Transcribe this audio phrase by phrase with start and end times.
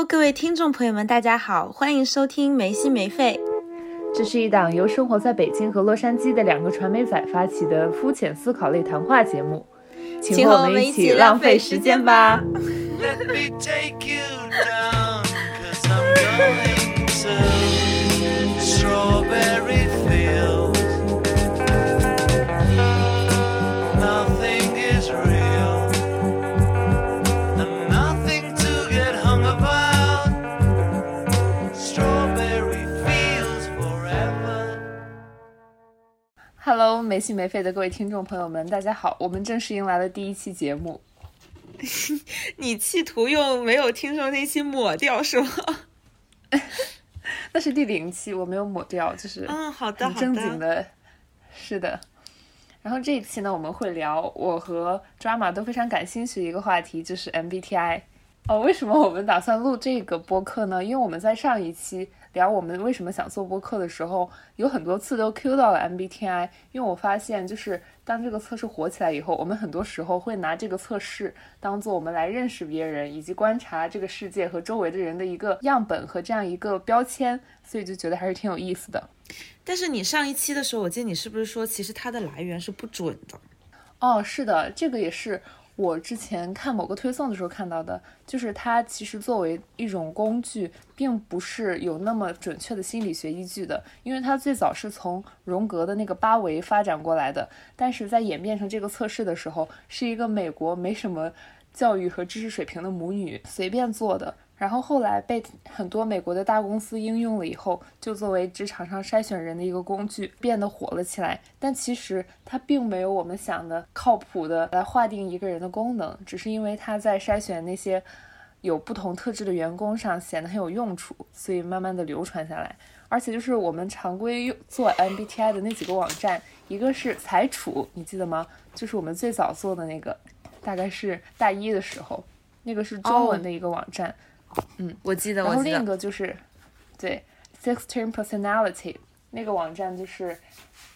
[0.00, 3.38] Hello，各位听众朋友们，大家好，欢迎收听没心没肺。
[4.14, 9.66] 这是一档由生活在北京和洛杉矶的两个传媒仔发起的肤浅思考类谈话节目，
[10.22, 12.42] 请和我们一起浪费时间吧。
[12.98, 15.22] Let me take you down,
[15.60, 17.28] cause I'm going to
[18.58, 19.89] strawberry
[37.10, 41.00] 没心没肺的各位听众朋友们，大家好，我们正式迎来了第一期节目。
[42.56, 45.48] 你企图用没有听众那期抹掉是吗？
[47.52, 50.86] 那是第零期，我没有抹掉，就是嗯，好的，好正经的，
[51.52, 52.00] 是的。
[52.80, 58.02] 然后这一期呢，我们会聊我和 Drama 都非常感兴趣的一个话题，就是 MBTI。
[58.50, 60.82] 哦，为什么我们打算录这个播客呢？
[60.82, 66.48] 因为我们在上一期聊我们为什么想做播客的时候，有很多次都 Q 到了 MBTI。
[66.72, 79.08] 因为我发现，就是当这个测试火起来以后，我们很多时候会拿这个测试当做我们来认识别人以及观察这个世界和周围的人的一个样本和这样一个标签，所以就觉得还是挺有意思的。
[79.62, 83.38] 但是你上一期的时候，我记得你是不是说，其实它的来源是不准的？
[84.00, 85.40] 哦，是的，这个也是
[85.80, 101.32] 我之前看某个推送的时候看到的，就是它其实作为一种工具，并不是有那么准确的心理学依据的，因为它最早是从荣格的那个八维发展过来的，但是在演变成这个测试的时候，是一个美国没什么
[101.72, 104.34] 教育和知识水平的母女随便做的。
[104.60, 111.40] 然后后来被很多美国的大公司应用了以后，就作为职场上筛选人的一个工具，变得火了起来。
[111.58, 118.02] 但其实它并没有我们想的靠谱的来划定一个人的功能，只是因为它在筛选那些
[118.60, 122.76] 有不同特质的员工上显得很有用处，所以慢慢的流传下来。
[123.08, 126.38] 而且就是我们常规用做 MBTI 的那几个网站，
[126.68, 128.46] 一个是财储，你记得吗？
[128.74, 130.14] 就是我们最早做的那个，
[130.60, 132.22] 大概是大一的时候，
[132.64, 134.14] 那个是中文的一个网站。
[135.02, 135.84] 我记得，然后另一。
[135.86, 136.36] 个就是，
[136.98, 137.22] 对
[137.62, 138.96] ，Sixteen Personality
[139.30, 140.36] 那个网站就是，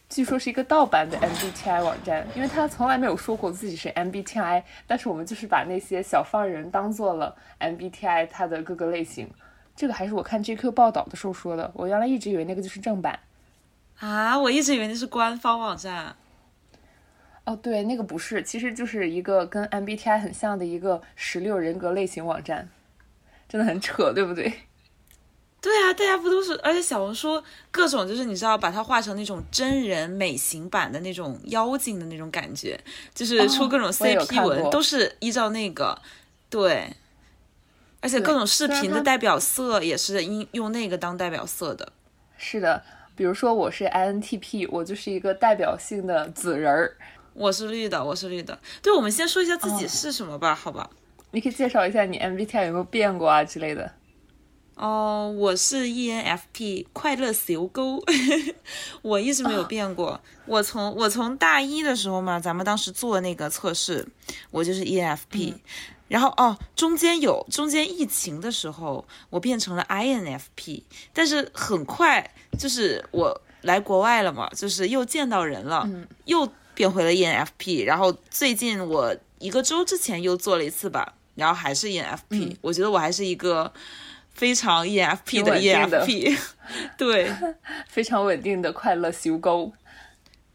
[0.09, 9.31] 据说是一个盗版的 MBTI 网站，因为他从来没有说过自己是 MBTI，但是我们就是把那些小方人当做了 MBTI 它的各个类型。
[9.77, 13.19] 这个还是我看 GQ 报道的时候说的，我原来一直以为那个就是正版。
[13.99, 16.15] 啊，我一直以为那是官方网站。
[17.45, 22.69] 哦，对，那个不是，其实就是一个跟 MBTI 很像的一个十六人格类型网站，
[23.55, 24.53] 真的很扯，对不对？
[25.61, 26.53] 对啊，大家不都是？
[26.61, 32.77] 而且小红书各种就是你知道，把它画成那种真人美型版的那种妖精的那种感觉，
[33.15, 35.97] 就是出各种 CP 文，都是依照那个
[36.51, 36.93] 对。
[38.01, 41.93] 而且各种视频的代表色也是因用那个当代表色的。
[42.37, 42.83] 是的，
[43.15, 46.97] 比如说我是 INTP，我就是一个代表性的紫人儿。
[47.35, 48.59] 我是绿的，我是绿的。
[48.83, 50.91] 对，我们先说一下自己哦是什么吧，好吧？
[51.35, 53.93] 你可以介绍一下你 MBTI 有没有变过啊之类的。
[54.77, 58.01] 哦，我是 ENFP 快乐小狗，
[59.03, 60.21] 我一直没有哦变过。
[60.47, 64.07] 我从我从大一的时候嘛，咱们当时做那个测试，
[64.53, 65.55] 我就是 ENFP。
[66.07, 75.89] 然后哦，中间有中间疫情的时候，我变成了 INFP，但是很快就是我来国外了嘛，就是又见到人了，
[76.27, 77.85] 又变回了 ENFP。
[77.85, 83.73] 然后最近我一个周之前又做了一次吧，然后还是 ENFP、我觉得我还是一个
[84.33, 86.39] 非常 ENFP 的 ENFP，
[86.97, 87.31] 对
[87.89, 89.73] 非常稳定的快乐修狗。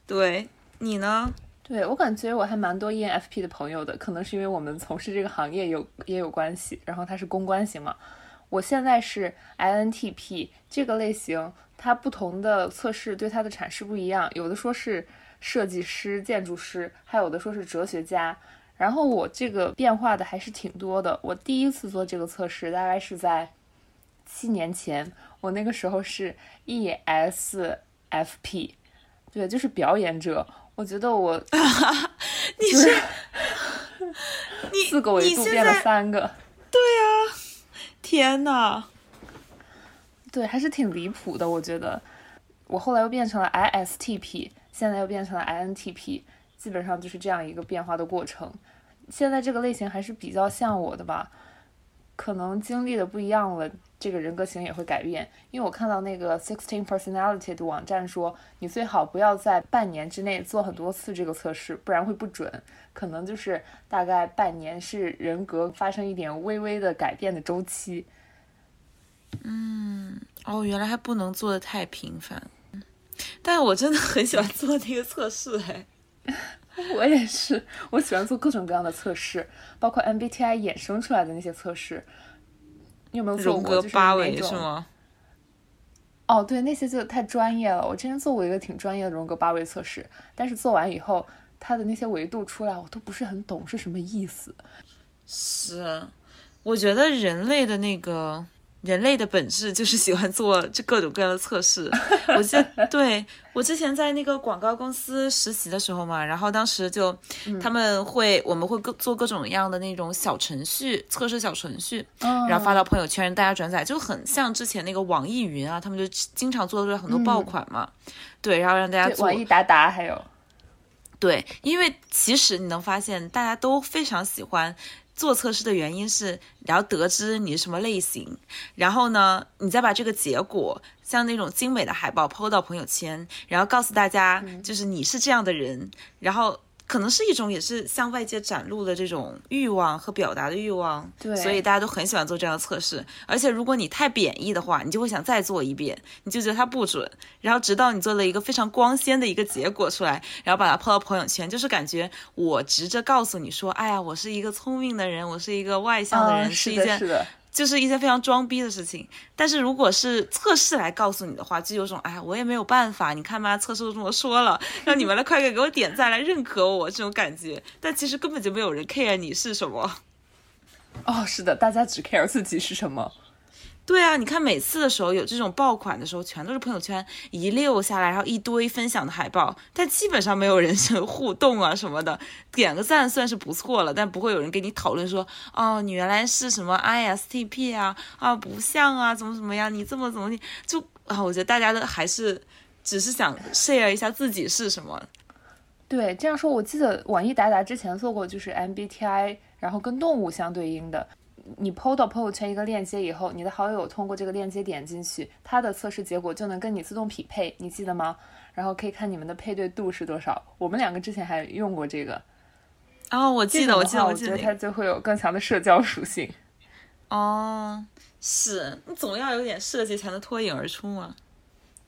[0.07, 0.47] 对，
[0.79, 1.31] 你呢？
[1.63, 6.81] 对我感觉我还蛮多 ENFP 的朋友的，可能是因为我们从事这个行业有也有关系。
[6.83, 7.95] 然后它是公关型嘛，
[8.49, 15.07] 我现在是 INTP 这个类型，它不同的测试对它的阐释不一样，有的说是
[15.39, 18.35] 设计师、建筑师，还有的说是哲学家。
[18.79, 21.19] 然后我这个变化的还是挺多的。
[21.21, 23.51] 我第一次做这个测试大概是在
[24.25, 25.11] 七年前，
[25.41, 26.33] 我那个时候是
[26.65, 27.81] ESFP，
[29.33, 30.47] 对，就是表演者。
[30.75, 31.37] 我觉得我
[32.57, 32.89] 你是
[34.71, 36.31] 你四个维度变了三个，
[36.71, 37.35] 对啊
[38.01, 38.85] 天呐！
[40.31, 41.49] 对，还是挺离谱的。
[41.49, 42.01] 我觉得
[42.67, 46.21] 我后来又变成了 ISTP，现在又变成了 INTP，
[46.59, 48.53] 基本上就是这样一个变化的过程。
[49.09, 51.31] 现在这个类型还是比较像我的吧，
[52.15, 53.67] 可能经历的不一样了，
[53.99, 55.27] 这个人格型也会改变。
[55.49, 62.61] 因为我看到那个 Sixteen Personality 的网站说，你最好不要在半年之内做很多次这个测试，不然会不准。
[62.93, 68.05] 可能就是大概半年是人格发生一点微微的改变的周期。
[69.43, 72.43] 嗯哦，原来还不能做的太频繁。
[73.41, 75.85] 但我真的很喜欢做那个测试，哎，
[76.95, 79.47] 我也是，我喜欢做各种各样的测试，
[79.79, 82.05] 包括 MBTI 衍生出来的那些测试。
[83.11, 83.75] 你有没有做过？
[83.75, 84.85] 就是格八那种维是吗？
[86.27, 87.87] 哦，对，那些就太专业了。
[87.87, 90.05] 我之前做过一个挺专业的荣格八维测试，
[90.35, 91.25] 但是做完以后，
[91.59, 94.53] 它的那些维度出来，我都不是很懂是什么意思。
[95.25, 96.03] 是，
[96.61, 98.45] 我觉得人类的那个
[98.81, 101.91] 人类的本质就是喜欢做这各种各样的测试。
[102.35, 107.17] 我记得，对我之前在那个广告公司实习的时候嘛，然后当时就
[107.61, 117.89] 他们会我们会各做各种各样的那种小程序测试小程序，然后发到朋友圈，大家转载，就很像之前那个网易云啊，他们就经常做出来很多爆款嘛。
[118.41, 119.25] 对，然后让大家，做。
[119.25, 120.23] 网易达达还有，
[121.19, 124.73] 对，因为其实你能发现，大家都非常喜欢
[125.19, 128.37] 做测试的原因是，然后得知你是什么类型，
[128.75, 136.61] 然后呢，你再把这个结果像那种精美的海报 PO 到朋友圈，然后告诉大家，就是你是这样的人，然后。
[136.89, 143.05] 可能是一种也是向外界展露的这种欲望和表达的欲望，对所以大家都很喜欢做这样的测试。
[143.27, 147.07] 而且如果你太贬义的话，你就会想再做一遍，你就觉得它不准，
[147.41, 159.07] 然后直到你做了一个非常光鲜的一个结果出来，然后把它抛到朋友圈，就是感觉我直着告诉你说，哎呀，我是一个聪明的人，我是一个外向的人，嗯，是的，一件就是一些非常装逼的事情。
[159.35, 167.61] 但是如果是测试来告诉你的话，就有种哎，我也没有办法，你看嘛，测试都这么说了，让你们来快点给我点赞，来认可我这种感觉。
[167.79, 169.97] 但其实根本就没有人 care 你是什么。
[171.05, 173.11] 哦，是的，大家只 care 自己是什么。
[173.89, 182.19] 对啊，你看每次的时候有这种爆款的时候，全都是朋友圈一溜下来，然后一堆分享的海报，但基本上没有人 是互动啊什么的，
[182.51, 185.25] 点个赞算是不错了，但不会有人跟你讨论说，
[185.55, 192.39] 哦，你原来是什么 ISTP 啊，啊不像啊，怎么怎么样，你这么怎么你就啊，我觉得大家的还是
[192.83, 195.01] 只是想 share 一下自己是什么，
[195.87, 201.07] 对，这样说，我记得网易达达之前做过，就是 MBTI，然后跟动物相对应的。
[201.57, 208.17] 你 PO 到朋友圈一个链接以后，你的好友通过这个链接点进去，他的测试结果就能跟你自动匹配，你记得吗？
[208.53, 210.41] 然后可以看你们的配对度是多少。
[210.57, 212.21] 我们两个之前还用过这个，
[213.11, 216.29] 哦，我记得，我记得，我记得它就会有更强的社交属性。
[217.09, 217.85] 哦，
[218.19, 221.15] 是你总要有点设计才能脱颖而出嘛。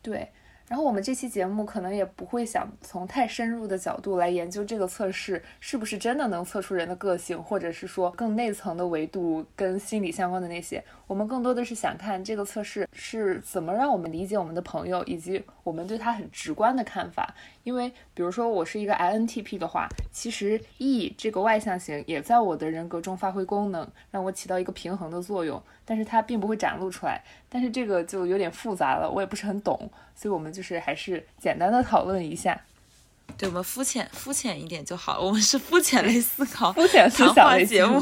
[0.02, 0.32] 对，
[0.72, 10.82] 然后我们这期节目可能也不会想从太深入的角度来研究这个测试是不是真的能测出人的个性，或者是说更内层的维度跟心理相关的那些。
[11.08, 17.36] 我们更多的是想看这个测试是怎么让我们理解我们的朋友，以及我们对他很直观的看法。
[17.64, 17.92] 因为
[18.22, 27.24] 比如说我是一个 INTP 的话，其实 E 这个外向型也在我的人格中发挥功能，让我起到一个平衡的作用，但是它并不会展露出来。
[27.50, 32.62] 但是这个就有点复杂了，我也不是很懂，所以我们就是还是简单的讨论一下，
[33.40, 38.00] 对我们肤浅肤浅一点就好，我们是肤浅类思考肤浅思想类节目。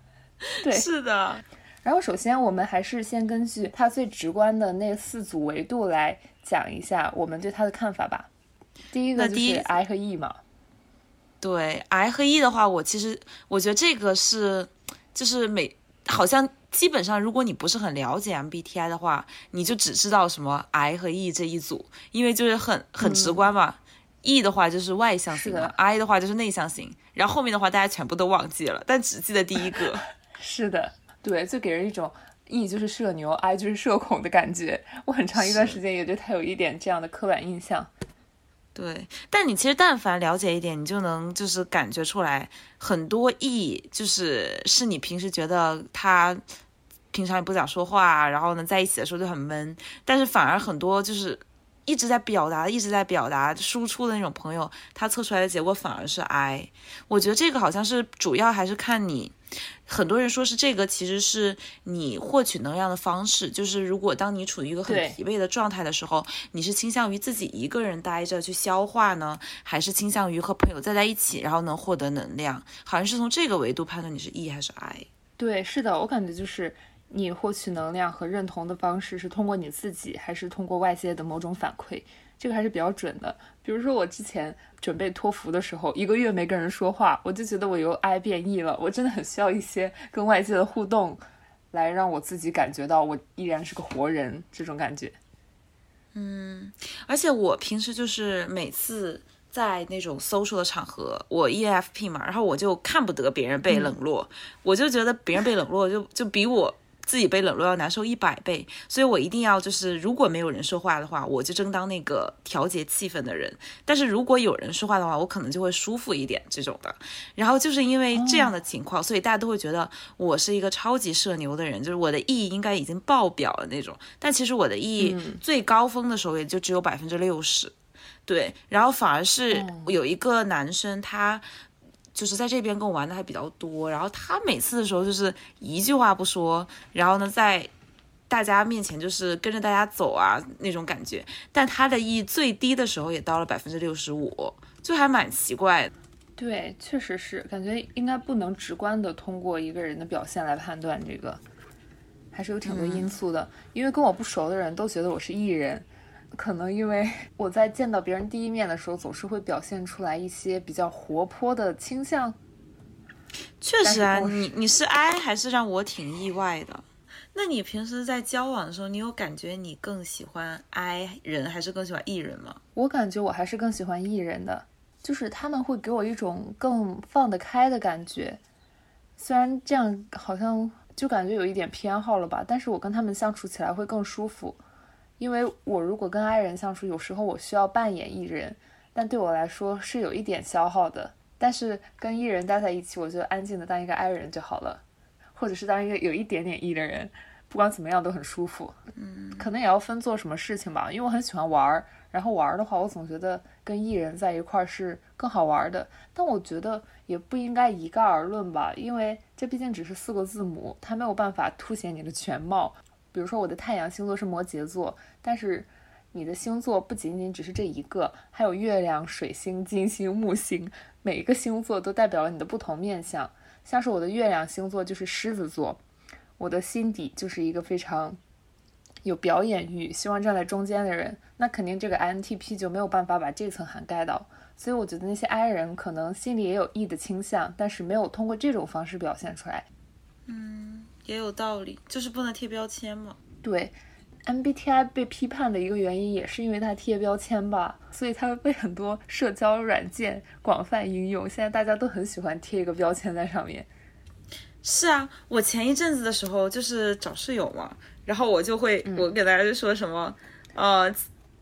[0.64, 1.36] 对，是的，
[1.82, 8.30] 然后首先我们还是先根据它最直观的那四组维度来讲一下我们对它的看法吧。
[8.92, 10.34] 第一个就是 I 和 E 嘛，
[11.40, 14.68] 对 I 和 E 的话，我其实我觉得这个是
[15.12, 15.76] 就是每
[16.06, 23.76] 好像基本上，如果你不是很了解 MBTI 的话，你就只知道什么 I 和 E 这一组，因为就是很很直观嘛。
[24.22, 29.98] E 的话就是外向型，I 的话就是内向型，然后后面的话大家全部都忘记了，但只记得第一个。
[30.40, 32.10] 是的，对，就给人一种
[32.48, 34.84] E 就是社牛，I 就是社恐的感觉。
[35.04, 37.86] 我很长一段时间也对他有一点这样的刻板印象。
[38.78, 46.36] 对，但你其实但凡了解一点，你就能就是感觉出来，很多意就是是你平时觉得他
[47.10, 51.36] 平常也不想说话，然后呢在一起的时候就很闷，但是反而很多就是
[51.88, 56.68] 一直在表达、一直在表达、输出的那种朋友，他测出来的结果反而是 I。
[57.08, 59.32] 我觉得这个好像是主要还是看你。
[59.86, 63.50] 很多人说是这个，其实是你获取能量的方式。
[63.50, 72.62] 就是如果当你处于一个很疲惫的状态的时候，你是倾向于自己一个人待着去消化呢，还是倾向于和朋友在在一起，然后能获得能量？
[72.84, 75.06] 好像是从这个维度判断你是 E 还是 I。
[75.38, 76.76] 对，是的，我感觉就是
[77.08, 82.02] 你获取能量和认同的方式是通过你自己，还是通过外界的某种反馈，
[82.38, 83.34] 这个还是比较准的。
[83.62, 91.18] 比如说我之前准备托福的时候，一个月没跟人说话，我就觉得我由 I 变 E 了，我真的很需要一些跟外界的互动，
[91.70, 95.12] 来让我自己感觉到我依然是个活人这种感觉。
[96.14, 96.72] 嗯
[97.06, 104.28] 而且我平时就是每次在那种 social 的场合，我 ENFP 嘛，然后我就看不得别人被冷落，
[104.62, 106.74] 我就觉得别人被冷落就就比我
[107.08, 113.50] 自己被冷落要难受一百倍，所以我一定要就是如果没有人说话的话，我就争当那个调节气氛的人。
[113.86, 116.94] 但是如果有人说话的话，我可能就会舒服一点这种的。
[117.34, 123.98] 然后就是因为这样的情况，所以大家都会觉得我是一个超级社牛的人，就是我的 E 应该已经爆表了那种。
[124.18, 127.72] 但其实我的 E 最高峰的时候也就只有百分之六十。
[128.24, 131.40] 对，然后反而是有一个男生，他
[132.18, 137.64] 就是在这边跟我玩的还比较多，然后他每次的时候就是一句话不说，然后呢在
[138.26, 145.94] 大家面前就是跟着大家走啊那种感觉，但他的 E 最低的时候也到了百分之六十五，就还蛮奇怪的。
[146.34, 151.38] 对，确实是，感觉应该不能直观的通过一个人的表现来判断这个，
[152.32, 153.48] 还是有挺多因素的。
[153.72, 155.80] 因为跟我不熟的人都觉得我是艺人，
[156.36, 162.32] 可能因为 我在见到别人第一面的时候，总是会表现出来一些比较活泼的倾向。
[163.60, 166.84] 确实啊，你你是 I 还是让我挺意外的。
[167.34, 172.56] 那你平时在交往的时候，你有感觉你更喜欢 I 人还是更喜欢 E 人吗？
[172.74, 174.64] 我感觉我还是更喜欢 E 人的，
[175.02, 178.38] 就是他们会给我一种更放得开的感觉。
[179.16, 184.56] 虽然这样好像就感觉有一点偏好了吧，但是我跟他们相处起来会更舒服。
[185.18, 188.56] 因为我如果跟 I 人相处，有时候我需要扮演艺人，
[188.92, 191.12] 但对我来说是有一点消耗的。
[191.36, 194.82] 但是跟艺人待在一起，我就安静的当一个 I 人就好了，
[195.34, 197.08] 或者是当一个有一点点 E 的人，
[197.48, 198.72] 不管怎么样都很舒服。
[198.96, 205.86] 嗯，可能也要分做什么事情吧，因为我很喜欢玩儿，然后玩儿的话，我总觉得跟艺人在一块儿是更好玩儿的。
[206.12, 212.74] 但我觉得也不应该一概而论吧，因为这毕竟只是四个字母，它没有办法凸显你的全貌。
[213.18, 215.66] 比如说我的太阳星座是摩羯座，但是
[216.12, 220.70] 你的星座不仅仅只是这一个，还有月亮、水星、金星、木星，
[221.02, 223.28] 每一个星座都代表了你的不同面相。
[223.64, 225.76] 像是我的月亮星座就是狮子座，
[226.36, 228.16] 我的心底就是一个非常
[229.02, 234.28] 有表演欲、希望站在中间的人，那肯定这个 INTP 就没有办法把这层涵盖到。
[234.56, 239.64] 所以我觉得那些 I 人可能心里也有 E 的倾向，但是没有通过这种方式表现出来。
[240.26, 240.77] 嗯
[241.08, 243.16] 也有道理，就是不能贴标签嘛。
[243.42, 243.72] 对
[244.26, 251.26] ，MBTI 被批判的一个原因也是因为它贴标签吧，所以它被很多社交软件广泛应用。
[251.26, 253.66] 现在大家都很喜欢贴一个标签在上面。
[254.62, 257.74] 是啊，我前一阵子的时候就是找室友嘛，
[258.04, 260.14] 然后我就会，我给大家就说什么，
[260.54, 260.94] 呃，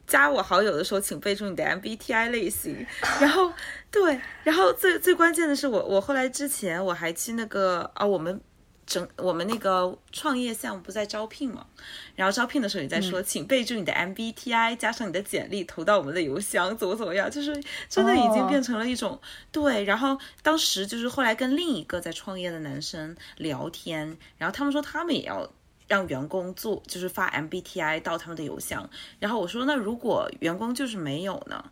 [0.07, 2.87] 加我好友的时候，请备注你的 MBTI 类型。
[3.21, 3.53] 然后
[3.91, 8.41] 对，然后最最关键的是我，我后来之前我还去那个啊，我们
[8.87, 11.67] 整我们那个创业项目不在招聘嘛，
[12.15, 17.53] 然后招聘的时候你在说，请备注你的 MBTI 加上你的简历投到我们的邮箱，怎么怎么样，就是
[17.89, 19.85] 真的已经变成了一种、对。
[19.85, 25.51] 然后当时就是后来跟另一个在创业的男生聊天，然后他们说他们也要。
[25.89, 28.91] 让员工做就是发 MBTI 到他们的邮箱，
[29.21, 31.65] 然后我说那如果员工就是没有呢，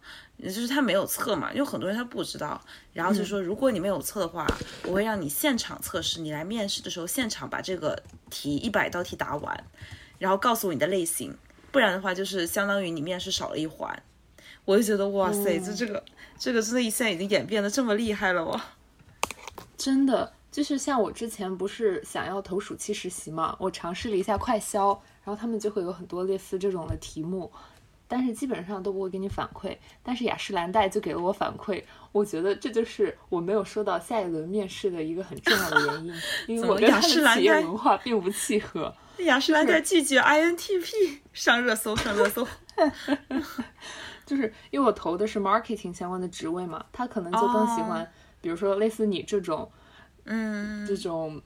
[0.42, 2.60] 就是他没有测嘛，因为很多人他不知道，
[2.92, 4.46] 然后就说如果你没有测的话，
[4.84, 9.64] 我会让你现场测试，你来面试的时候现场把这个题一百道题答完，
[10.18, 11.36] 然后告诉我你的类型，
[11.70, 14.02] 不然的话就是相当于你面试少了一环。
[14.64, 16.02] 我就觉得哇塞，就这个
[16.38, 18.64] 这个真的现在已经演变的这么厉害了吗？
[19.76, 24.88] 真的，就是像我之前不是想要投暑期实习嘛，我尝试了一下快销，
[25.22, 27.52] 然后他们就会有很多类似这种的题目，
[28.16, 29.76] 但是基本上都不会给你反馈。
[30.04, 36.14] 但是雅诗兰黛就给了我反馈，我觉得这就是我没有收到下一轮面试的一个很重要的原因，
[36.46, 38.94] 因为我跟他的企业文化并不契合。
[39.26, 42.46] 雅诗兰黛拒绝 INTP 上热搜，上热搜。
[44.24, 48.08] 就是因为我投的是 marketing 相关的职位嘛，他可能就更喜欢，哦
[48.40, 49.68] 比如说类似你这种
[50.24, 51.42] 嗯，这种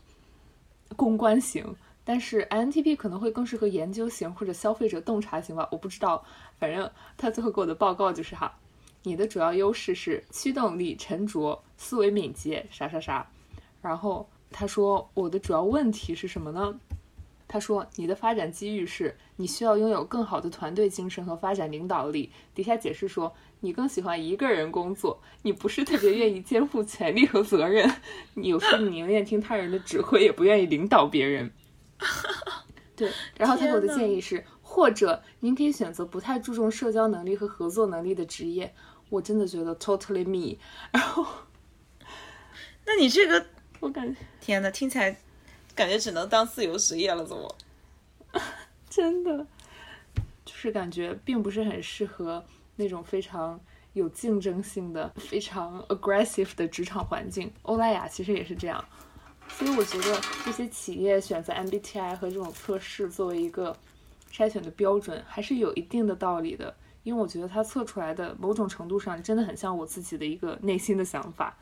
[0.97, 6.25] 公关型，但是 INTP 可能会更适合研究型或者消费者洞察型吧，我不知道，
[6.59, 8.53] 反正他最后给我的报告就是哈，
[9.03, 13.27] 你的主要优势是驱动力、沉着、思维敏捷，啥啥啥，
[13.81, 16.79] 然后他说我的主要问题是什么呢？
[17.50, 27.91] 他说：“你的发展机遇是你需要拥有更好的团队精神和发展领导力。”底下解释说，你更喜欢一个人工作，你不是特别愿意肩负权力和责任，
[28.35, 31.50] 你有时你宁愿听他人的指挥，也不愿意领导别人。
[32.95, 34.45] 对，然后他给我的建议是，
[34.78, 38.73] 或者您可以选择不太注重社交能力和合作能力的职业。
[39.11, 40.56] 我真的觉得 totally me。
[40.92, 41.26] 然后
[42.87, 43.44] 那你这个
[43.80, 45.16] 我感觉天呐，听起来
[45.75, 47.56] 感觉只能当自由职业了，怎么？
[48.88, 49.44] 真的
[50.44, 52.44] 就是感觉并不是很适合
[52.76, 53.58] 那种非常
[53.94, 57.52] 有竞争性的、非常 aggressive 的职场环境。
[57.62, 58.85] 欧莱雅其实也是这样，
[59.49, 63.76] 所以我觉得这些企业选择 MBTI 和这种测试作为一个
[64.32, 66.75] 筛选的标准，还是有一定的道理的。
[67.04, 71.56] 因为我觉得它测出来的某种程度上真的很像我自己的一个内心的想法。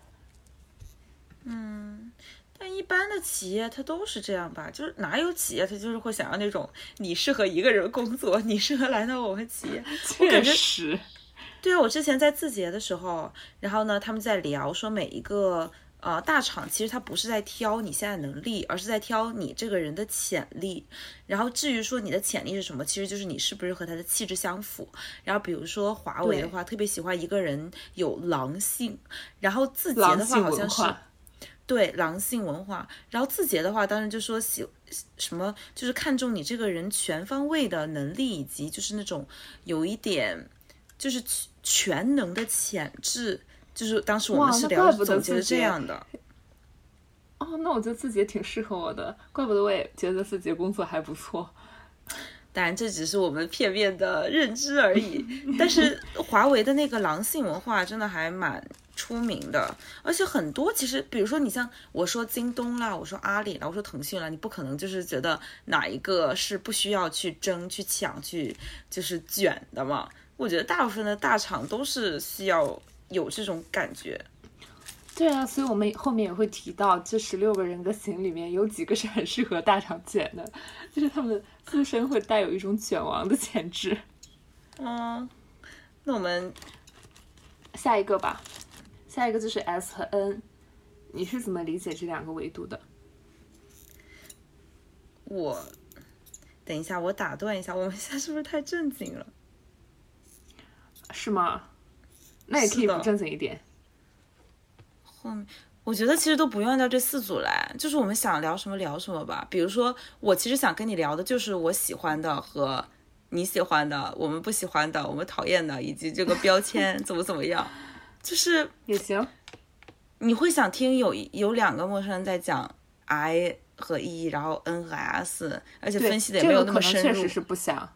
[1.44, 2.10] 嗯
[2.58, 9.84] 但一般的企业它都是这样吧，就是哪有企业它就是会想要那种你适合一个人工作，你适合来到我们企业。
[10.02, 10.98] 确实，
[11.62, 13.30] 对啊，我之前在字节的时候，
[13.60, 15.70] 然后呢，他们在聊说每一个
[16.06, 20.86] 呃大厂其实它不是在挑你现在能力，而是在挑你这个人的潜力。
[21.26, 24.88] 然后至于说你的潜力是什么，其实就是你是不是和他的气质相符。
[25.24, 28.96] 然后比如说华为的话，特别喜欢一个人有狼性，
[29.40, 30.82] 然后字节的话好像是。
[31.66, 34.64] 对狼性文化，然后字节的话，当然就说喜
[35.18, 39.26] 什么，就是看重你这个人全方位的能力，以及就是那种
[39.64, 40.48] 有一点
[40.96, 43.40] 就是全全能的潜质，
[43.76, 46.04] 就是当时我们是聊怪不得总结的字节这样的。
[47.38, 51.48] 哦，那我觉得自己也挺适合我的，怪不得我也觉得自己工作还不错。
[52.50, 55.22] 当然，这只是我们片面的认知而已。
[55.58, 58.66] 但是华为的那个狼性文化真的还蛮
[58.96, 68.56] 出名的，而且很多其实，比如说你像我说京东啦，我说阿里啦，我说腾讯啦，你不可能就是觉得哪一个是不需要去争、去抢、去
[68.88, 70.08] 就是卷的嘛。
[70.38, 74.24] 我觉得大部分的大厂都是需要有这种感觉。
[75.14, 80.44] 对啊，所以我们后面也会提到，这十六个人格型里面有几个是很适合大厂卷的，
[80.92, 83.96] 就是他们自身会带有一种卷王的潜质。
[84.78, 85.26] 嗯，
[86.04, 86.52] 那我们
[87.74, 88.42] 下一个吧，
[89.08, 90.42] 下一个就是 S 和 N，
[91.14, 92.78] 你是怎么理解这两个维度的？
[95.24, 95.58] 我
[96.62, 99.26] 等一下，我打断一下，我们现在是不是太正经了？
[101.12, 101.62] 是吗？
[102.46, 103.60] 那也可以不正经一点。
[105.02, 105.46] 后面
[105.84, 109.46] 我觉得其实都不用按照这四组来，就是我们想聊什么聊什么吧。
[109.48, 112.84] 比如说，我其实想跟你聊的就是我喜欢的和
[113.28, 117.64] 你喜欢的，我们不喜欢的，我们讨厌的，以及这个标签怎么怎么样。
[118.20, 119.24] 就是也行，
[120.18, 122.68] 你会想听有有两个陌生人在讲
[123.04, 127.06] I 和 E，然后 N 和 S，而且，分析的也没有那么深入。
[127.06, 127.88] 能确实是不想。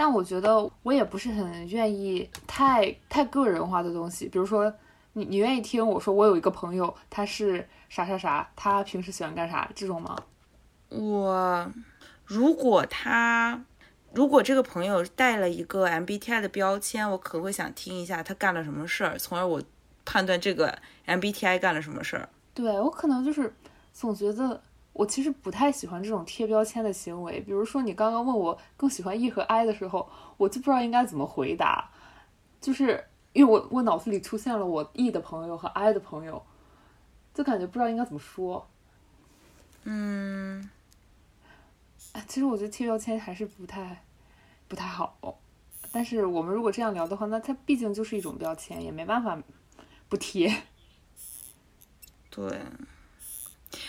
[0.00, 4.72] 但我觉得我也不是很愿意太太个人化的东西，比如说
[5.12, 10.16] 你你愿意听我说我有一个朋友他是啥啥啥，他平时喜欢干啥这种吗？
[10.88, 11.70] 我
[12.24, 13.62] 如果他
[14.14, 19.62] 如果这个朋友带了一个 MBTI 的标签，我可能会想听一下他干了什么事儿，从而我
[20.06, 22.26] 判断这个 MBTI 干了什么事儿。
[22.54, 23.52] 对我可能就是
[23.92, 24.62] 总觉得
[25.00, 27.40] 我其实不太喜欢这种贴标签的行为。
[27.40, 31.90] 比如说你刚刚问我更喜欢 E 和 I 的时候，我就不知道应该怎么回答，
[32.60, 36.44] 就是因为我我脑子里出现了我 E 的朋友和 I 的朋友，
[37.32, 38.68] 就感觉不知道应该怎么说。
[39.84, 40.68] 嗯，
[42.12, 44.04] 哎，其实我觉得贴标签还是不太
[44.68, 45.40] 不太好。
[45.90, 49.42] 但是我们如果这样聊的话，那它毕竟就是一种标签，也没办法
[50.10, 50.54] 不贴。
[52.28, 52.60] 对。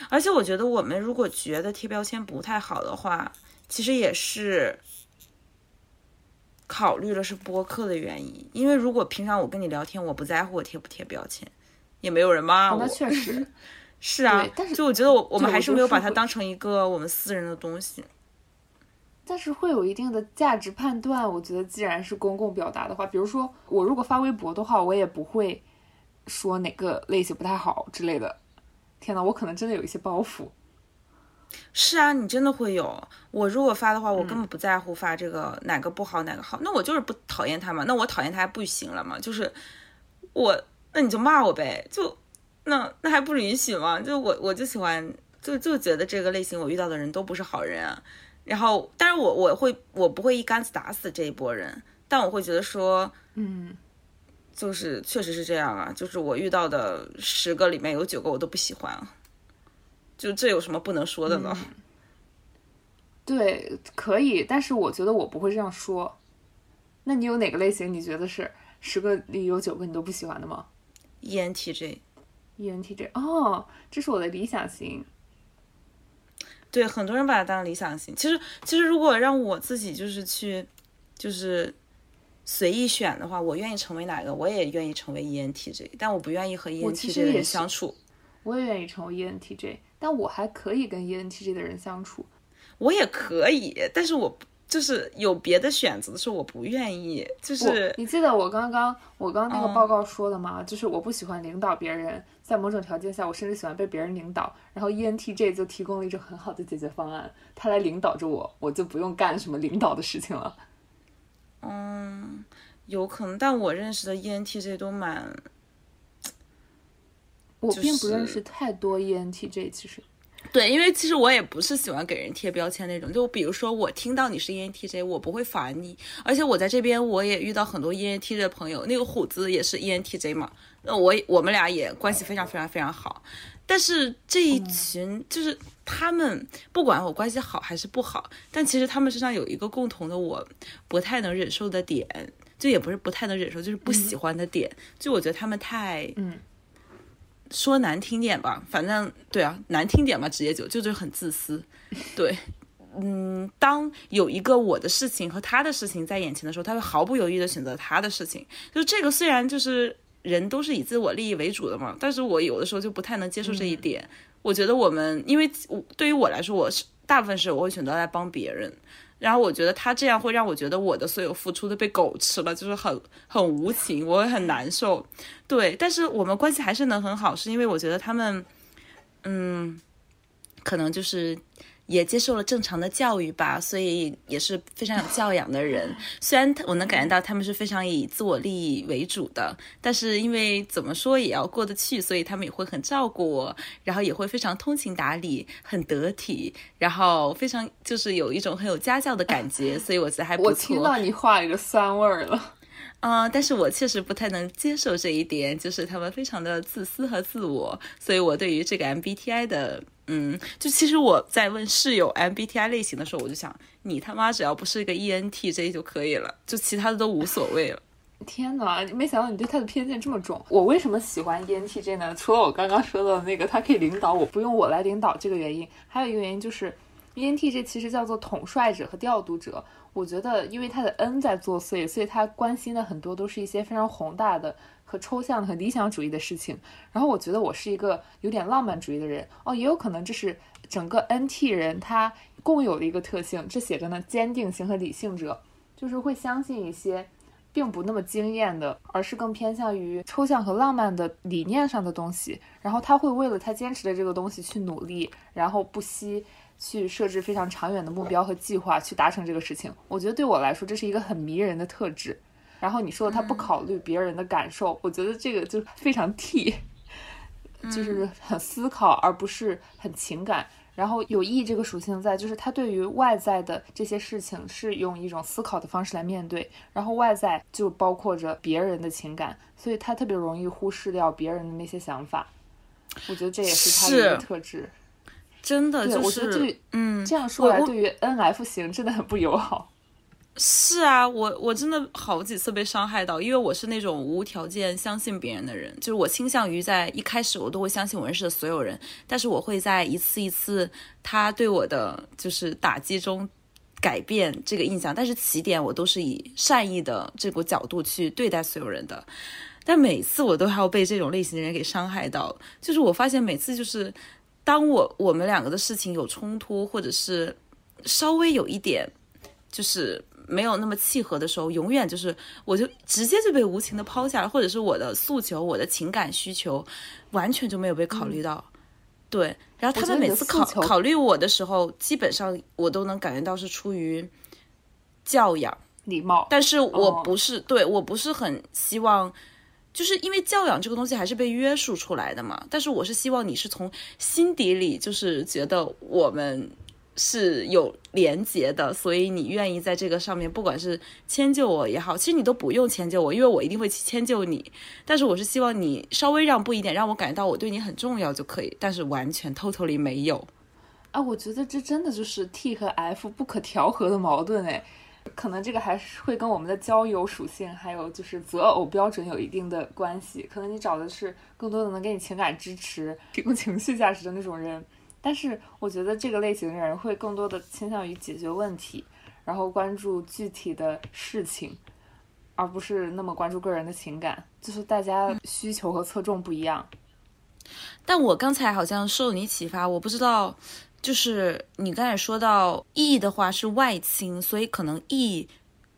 [0.10, 3.32] 而且我觉得我们如果觉得贴标签不太好的话，
[3.67, 4.78] 其实也是
[6.67, 8.50] 考虑了是播客的原因。
[8.54, 11.48] 因为如果平常我跟你聊天，我不在乎我贴不贴标签，
[12.02, 12.78] 也没有人骂我。
[12.78, 13.46] 哦那确实，
[14.00, 18.04] 是啊但，是就我觉得我我们还是没有把它当成一个我们私人的东西。
[19.24, 21.32] 但是会有一定的价值判断。
[21.32, 25.63] 我觉得，既然是公共表达的话，比如说我如果发微博的话，我也不会
[26.28, 28.40] 说哪个类型不太好之类的。
[29.02, 30.48] 天呐，我可能真的有一些包袱。
[31.74, 33.06] 是啊，你真的会有。
[33.32, 37.84] 我如果发的话，我嗯根本不在乎发这个哪个不好哪个好，那我就是不讨厌他嘛。
[37.86, 39.20] 那我讨厌他还不行了吗？
[39.20, 39.52] 就是
[40.32, 42.18] 我，那你就骂我呗，就
[42.64, 44.00] 那那还不允许吗？
[44.00, 48.02] 就我我就喜欢，就就觉得这个类型我遇到的人都不是好人啊。
[48.46, 53.76] 然后，但是我我会我不会一竿子打死这一波人，但我会觉得说，嗯，
[54.56, 59.16] 就是确实是这样啊，就是我遇到的十个里面有九个我都不喜欢啊，
[60.18, 61.58] 就这有什么不能说的呢？
[63.26, 66.18] 对，可以，但是我觉得我不会这样说。
[67.04, 70.66] 那你有哪个类型你觉得是十个里有九个你都不喜欢的吗
[71.22, 75.04] E ENTJ，？ENTJ，哦，这是我的理想型。
[76.72, 78.16] 对，很多人把它当理想型。
[78.16, 80.66] 其实，其实如果让我自己就是去，
[81.18, 81.74] 就是
[82.43, 87.95] 随意选的话，我愿意成为哪个，我也愿意成为 E ENTJ，但我不愿意和 ENTJ 的人相处。
[88.43, 92.25] 我也愿意成为 ENTJ，但我还可以跟 ENTJ 的人相处。
[92.80, 94.36] 我也可以，但是我
[94.67, 100.63] 就是有别的选择的时候，我不愿意，就是你记得我刚刚我刚刚那个嗯报告说的吗？
[100.63, 104.51] 就是我不喜欢领导别人，在某种条件下，我甚至喜欢被别人领导。
[104.73, 110.58] 然后 E ENTJ 就提供了一种很好的解决方案，他来领导着我，我就不用干什么领导的事情了。
[111.62, 112.43] 嗯，
[112.88, 115.36] 有可能，但我认识的 E ENTJ 都蛮
[117.60, 120.02] 我并不认识太多 E ENTJ，其实
[120.52, 123.13] 对，因为其实我也不是喜欢给人贴标签那种。
[123.13, 125.95] 就比如说，我听到你是 E ENTJ，我不会烦你，
[126.26, 133.21] 而且我在这边我也遇到很多 E ENTJ 的朋友，那个虎子也是 E ENTJ 嘛，那我我们俩也关系非常非常非常好。
[133.67, 135.58] 但是这一群就是
[135.91, 140.47] 他们，不管我关系好还是不好，但其实他们身上有一个共同的我
[140.88, 142.08] 不太能忍受的点，
[142.58, 144.71] 就也不是不太能忍受，就是不喜欢的点。
[144.97, 146.39] 就我觉得他们太嗯。
[147.54, 151.62] 说难听点吧，反正对啊，难听点嘛，职业就就是很自私，
[152.15, 152.34] 对，
[152.97, 158.47] 嗯，当有一个我的事情和他的事情在眼前的时候，他会毫不犹豫的选择他的事情。
[158.73, 164.07] 就这个虽然就是人都是以自我利益为主的嘛，但是我有的时候就不太能接受这一点。
[164.41, 168.71] 我觉得我们，因为我对于我来说，我是大部分时候我会选择来帮别人。
[169.19, 175.05] 然后我觉得他这样会让我觉得我的所有付出都被狗吃了，就是很很无情，我会很难受。
[175.47, 178.43] 对，但是我们关系还是能很好，是因为我觉得他们，
[179.23, 179.79] 嗯，
[180.63, 181.38] 可能就是
[181.91, 185.93] 也接受了正常的教育吧，所以也是非常有教养的人。
[186.21, 200.67] 虽然我能感觉到他们是非常以自我利益为主的，但是因为怎么说也要过得去，所以他们也会很照顾我，然后也会非常通情达理，很得体，然后非常就是有一种很有家教的感觉， 所以我觉得还不错我错。
[200.75, 202.54] 听到你话里的酸味儿了。
[203.01, 217.82] 啊、 但是我确实不太能接受这一点，就是他们非常的自私和自我，所以我对于这个 MBTI 的，嗯，就其实我在问室友 MBTI 类型的时候，我就想，你他妈只要不是一个 ENTJ 就可以了，就其他的都无所谓了。
[218.28, 220.43] 天哪，没想到你对他的偏见这么重。
[220.50, 222.13] 我为什么喜欢 ENTJ 呢？
[222.13, 226.76] 除了我刚刚说的那个，他可以领导我，不用我来领导这个原因，还有一个原因就是
[227.15, 229.63] ENTJ 其实叫做统帅者和调度者。
[229.93, 234.56] 我觉得，因为他的 N 在作祟，所以他关心的很多都是一些非常宏大的
[234.91, 236.58] 和抽象的、和理想主义的事情。
[236.91, 242.12] 然后我觉得我是一个有点浪漫主义的人哦，也有可能这是整个 NT 人他
[242.43, 243.47] 共有的一个特性。
[243.47, 245.41] 这写着呢，坚定型和理性者，
[245.77, 247.08] 就是会相信一些。
[247.54, 252.39] 并不那么惊艳的，而是更偏向于抽象和浪漫的理念上的东西。
[252.62, 256.25] 然后他会为了他坚持的这个东西去努力，然后不惜
[256.58, 259.69] 去设置非常长远的目标和计划去达成这个事情。
[259.89, 262.17] 我觉得对我来说，这是一个很迷人的特质。
[262.62, 266.56] 然后你说他不考虑别人的感受，我觉得这个就非常 T，
[267.63, 270.47] 就是很思考而不是很情感。
[270.74, 282.28] 然后有意这个属性在，就是他对于外在的这些事情是用一种思考的方式来面对，然后外在就包括着别人的情感，所以他特别容易忽视掉别人的那些想法。
[283.10, 284.69] 我觉得这也是他的一个特质。
[285.41, 289.70] 真的对，就我觉得是，嗯，这样说来，对于 N F 型真的很不友好。
[290.43, 300.67] 是啊，我我真的好几次被伤害到，因为我是那种无条件相信别人的人，就是我倾向于在一开始我都会相信我认识的所有人，但是我会在一次一次
[301.04, 303.30] 他对我的就是打击中
[303.80, 309.06] 改变这个印象，但是起点我都是以善意的这个角度去对待所有人的，
[309.63, 313.93] 但每次我都还要被这种类型的人给伤害到，就是我发现每次就是
[314.43, 317.38] 当我我们两个的事情有冲突，或者是
[317.86, 318.89] 稍微有一点
[319.51, 322.15] 就是没有那么契合的时候，永远就是
[322.46, 326.65] 我就直接就被无情的抛下了，或者是我的诉求、我的情感需求
[327.12, 328.44] 完全就没有被考虑到。
[329.10, 334.10] 对，然后他们每次考考虑我的时候，基本上我都能感觉到是出于
[335.04, 339.12] 教养，礼貌，但是我哦不是、对我不是很希望。
[339.74, 346.52] 就是因为教养这个东西还是被约束出来的嘛，但是我是希望你是从心底里就是觉得我们
[346.95, 354.51] 是有连结的，所以你愿意在这个上面，不管是迁就我也好，其实你都不用迁就我，因为我一定会去迁就你。
[354.86, 360.27] 但是我是希望你稍微让步一点，让我感觉到我对你很重要就可以，但是完全 totally 没有。
[360.91, 364.63] 啊，我觉得这真的就是 T 和 F 不可调和的矛盾哎。
[365.15, 370.30] 可能这个还是会跟我们的交友属性，还有就是择偶标准有一定的关系。
[370.32, 374.63] 可能你找的是更多的能给你情感支持、提供情绪价值的那种人，
[375.02, 378.86] 但是我觉得这个类型的人会更多的倾向于解决问题，
[379.26, 381.58] 然后关注具体的事情，
[382.36, 384.24] 而不是那么关注个人的情感。
[384.40, 386.68] 就是大家需求和侧重不一样。
[387.86, 390.36] 但我刚才好像受你启发，我不知道，
[390.82, 395.28] 就是你刚才说到 E 的话是外倾，所以可能 E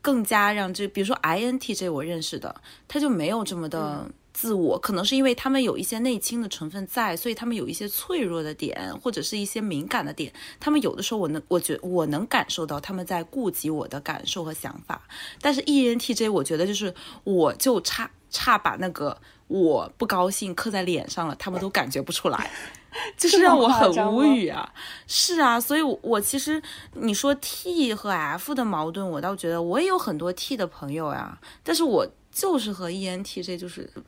[0.01, 2.53] 更加让这，比如说 INTJ 我认识的，
[2.87, 15.01] 他就没有这么的自我，可能是因为他们有一些内倾的成分在，所以他们有一些脆弱的点，或者是一些敏感的点，他们有的时候我能，我觉我能感受到他们在顾及我的感受和想法，
[15.39, 16.93] 但是 E ENTJ 我觉得就是
[17.23, 19.15] 我就差差把那个
[19.47, 22.49] 我不高兴刻在脸上了，他们都感觉不出来。
[23.17, 24.71] 就是让我很无语啊！
[25.07, 26.61] 是啊，所以我，我其实
[26.93, 34.03] 你说 T 和 F 的矛盾，我倒觉得我也有很多 T 的朋友呀，但是我就是和 ENTJ 就是，嗯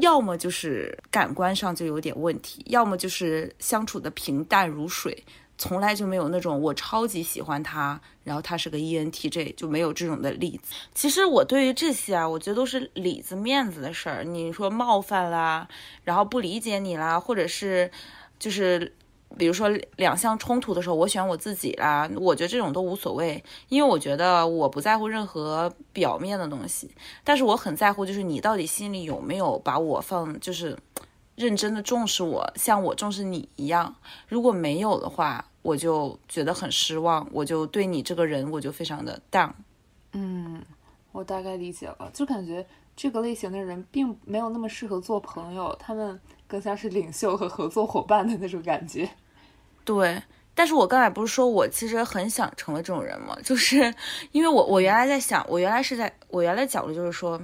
[0.00, 5.24] 要么就是感官上就有点问题，要么就是相处的平淡如水，
[5.56, 10.74] 从来就没有那种我超级喜欢他，然后他是个 E N T J，就没有这种的例子。
[10.94, 14.24] 其实我对于这些啊，我觉得都是里子面子的事儿。
[14.24, 15.68] 你说冒犯啦，
[16.02, 17.90] 然后不理解你啦，或者是
[18.38, 18.92] 就是
[19.36, 26.90] 比如说两项冲突的时候，我选我自己啦，我觉得这种都无所谓，因为我觉得我不在乎任何表面的东西，
[27.22, 30.76] 但是我很在乎，就是你到底心里有没有把我放，就是
[31.36, 33.94] 认真的重视我，像我重视你一样。
[34.28, 39.50] 如果没有的话，我就觉得很失望，我就对你这个人我就非常的 down。
[40.12, 40.62] 嗯，
[41.10, 49.08] 我大概理解了，就感觉这个类型的人并没有那么适合做朋友，他们更像是领袖和合作伙伴的那种感觉。
[49.84, 50.22] 对，
[50.54, 53.36] 但是我刚才不是说我其实很想成为这种人吗？
[53.44, 53.92] 就是
[54.32, 57.40] 因为我我原来在想，我原来是在我原来角度就是说，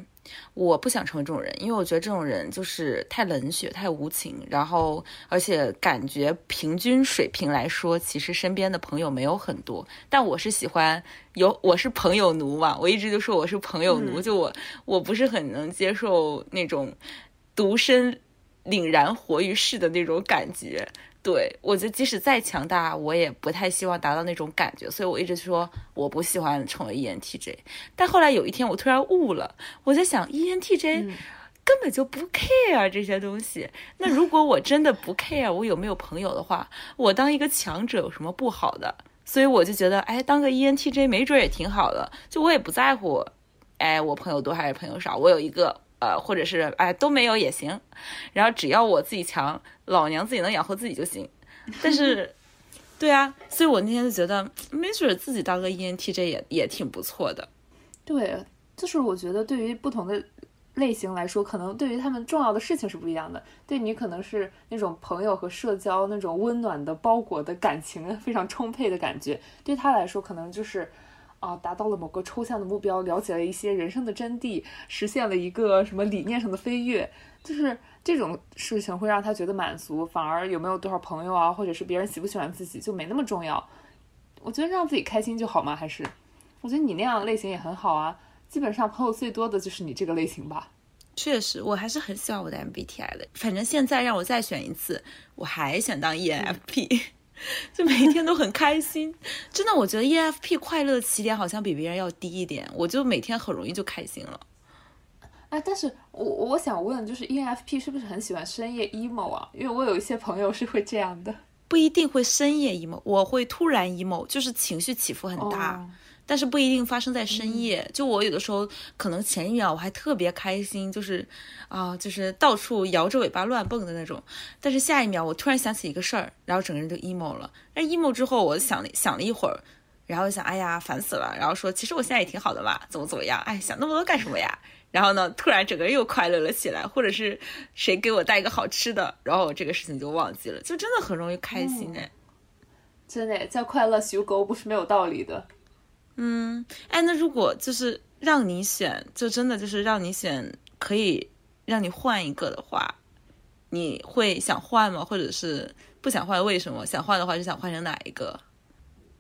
[0.55, 9.87] 我不想成为这种人，因为我觉得这种人就是太冷血、太无情，然后而且感觉平均水平来说，其实身边的朋友没有很多。
[10.09, 11.03] 但我是喜欢
[11.35, 14.53] 有，我是朋友奴嘛，我一直就说我是朋友奴，就我
[14.85, 16.95] 我不是很能接受那种
[17.55, 18.19] 独身
[18.65, 20.87] 凛然活于世的那种感觉。
[21.23, 27.57] 对我觉得即使再强大，我也不太希望达到那种感觉，所以我一直说我不喜欢成为 ENTJ。
[27.95, 29.55] 但后来有一天我突然悟了，
[29.85, 31.13] 我在想 ENTJ
[31.63, 33.69] 根本就不 care 这些东西。
[33.99, 38.95] 那如果我真的不 care 我有没有朋友的话，我当一个强者有什么不好的？
[39.27, 42.11] 所以我就觉得，哎，当个 ENTJ 没准也挺好的。
[42.31, 43.23] 就我也不在乎，
[43.77, 45.81] 哎，我朋友多还是朋友少，我有一个。
[46.01, 47.81] 呃，或者是哎都没有也行，
[48.33, 51.29] 然后只要我自己强，老娘自己能养活自己就行。
[51.83, 52.35] 但是，
[52.99, 57.49] 对啊，所以我那天就觉得，没准自己当个 E ENTJ 也也挺不错的。
[58.05, 58.45] 对，
[58.77, 60.25] 就是我觉得对于不同的
[60.75, 63.43] 类型来说，可能对于他们重要的事情是不一样的。
[63.67, 70.91] 对你可能是那种朋友和社交那种温暖的包裹的感情非常充沛的感觉，对他来说可能就是。
[71.41, 77.11] 啊，达到了某个抽象的目标，了解了一些人生的真谛，实现了一个什么理念上的飞跃，
[77.43, 83.69] 就是这种事情会让他觉得满足，反而有没有多少朋友啊，或者是别人喜不喜欢自己就没那么重要。
[84.43, 86.05] 我觉得让自己开心就好嘛，还是
[86.61, 88.19] 我觉得你那样类型也很好啊。
[88.49, 90.69] 基本上朋友最多的就是你这个类型吧。
[91.17, 93.29] 确实，我还是很喜欢我的 MBTI 的。
[93.35, 95.03] 反正现在让我再选一次，
[95.35, 97.03] 我还想当 ENFP。
[97.73, 99.15] 就每天都很开心，
[99.53, 104.41] 真的，我觉得 ENFP 快乐的起点好像比别人要低一点，我就每天很容易就开心了。
[105.49, 109.49] 哎，但是我我想问，就是 ENFP 是不是很喜欢深夜 emo 啊？
[109.53, 111.35] 因为我有一些朋友是会这样的，
[111.67, 115.77] 不一定会深夜 emo，我会突然 emo，就是情绪起伏很大。
[115.77, 115.91] 哦
[116.31, 117.91] 但是不一定发生在深夜。
[117.93, 121.27] 就我有的时候，可能前一秒我还特别开心，就是
[121.67, 124.23] 啊，就是到处摇着尾巴乱蹦的那种。
[124.61, 127.53] 但是下一秒，我突然想起一个事儿，然后整个人就 emo 了。
[127.75, 129.59] 那 emo 之后，我想了想了一会儿，
[130.07, 131.35] 然后想，哎呀，烦死了。
[131.37, 133.41] 然后说，其实我现在也挺好的嘛，怎么怎么样？
[133.41, 134.57] 哎，想那么多干什么呀？
[134.93, 137.41] 然后呢，突然整个人又快乐了起来，或者是
[137.75, 142.09] 谁给我带一个好吃的，然后我这个事情就忘记了，就真的很容易开心哎。
[143.09, 145.45] 真的叫快乐修狗不是没有道理的。
[146.23, 151.31] 嗯，哎，那如果就是让你选，就真的就是让你选，可以
[151.65, 152.95] 让你换一个的话，
[153.71, 155.03] 你会想换吗？
[155.03, 156.45] 或者是不想换？
[156.45, 156.85] 为什么？
[156.85, 158.39] 想换的话，是想换成哪一个？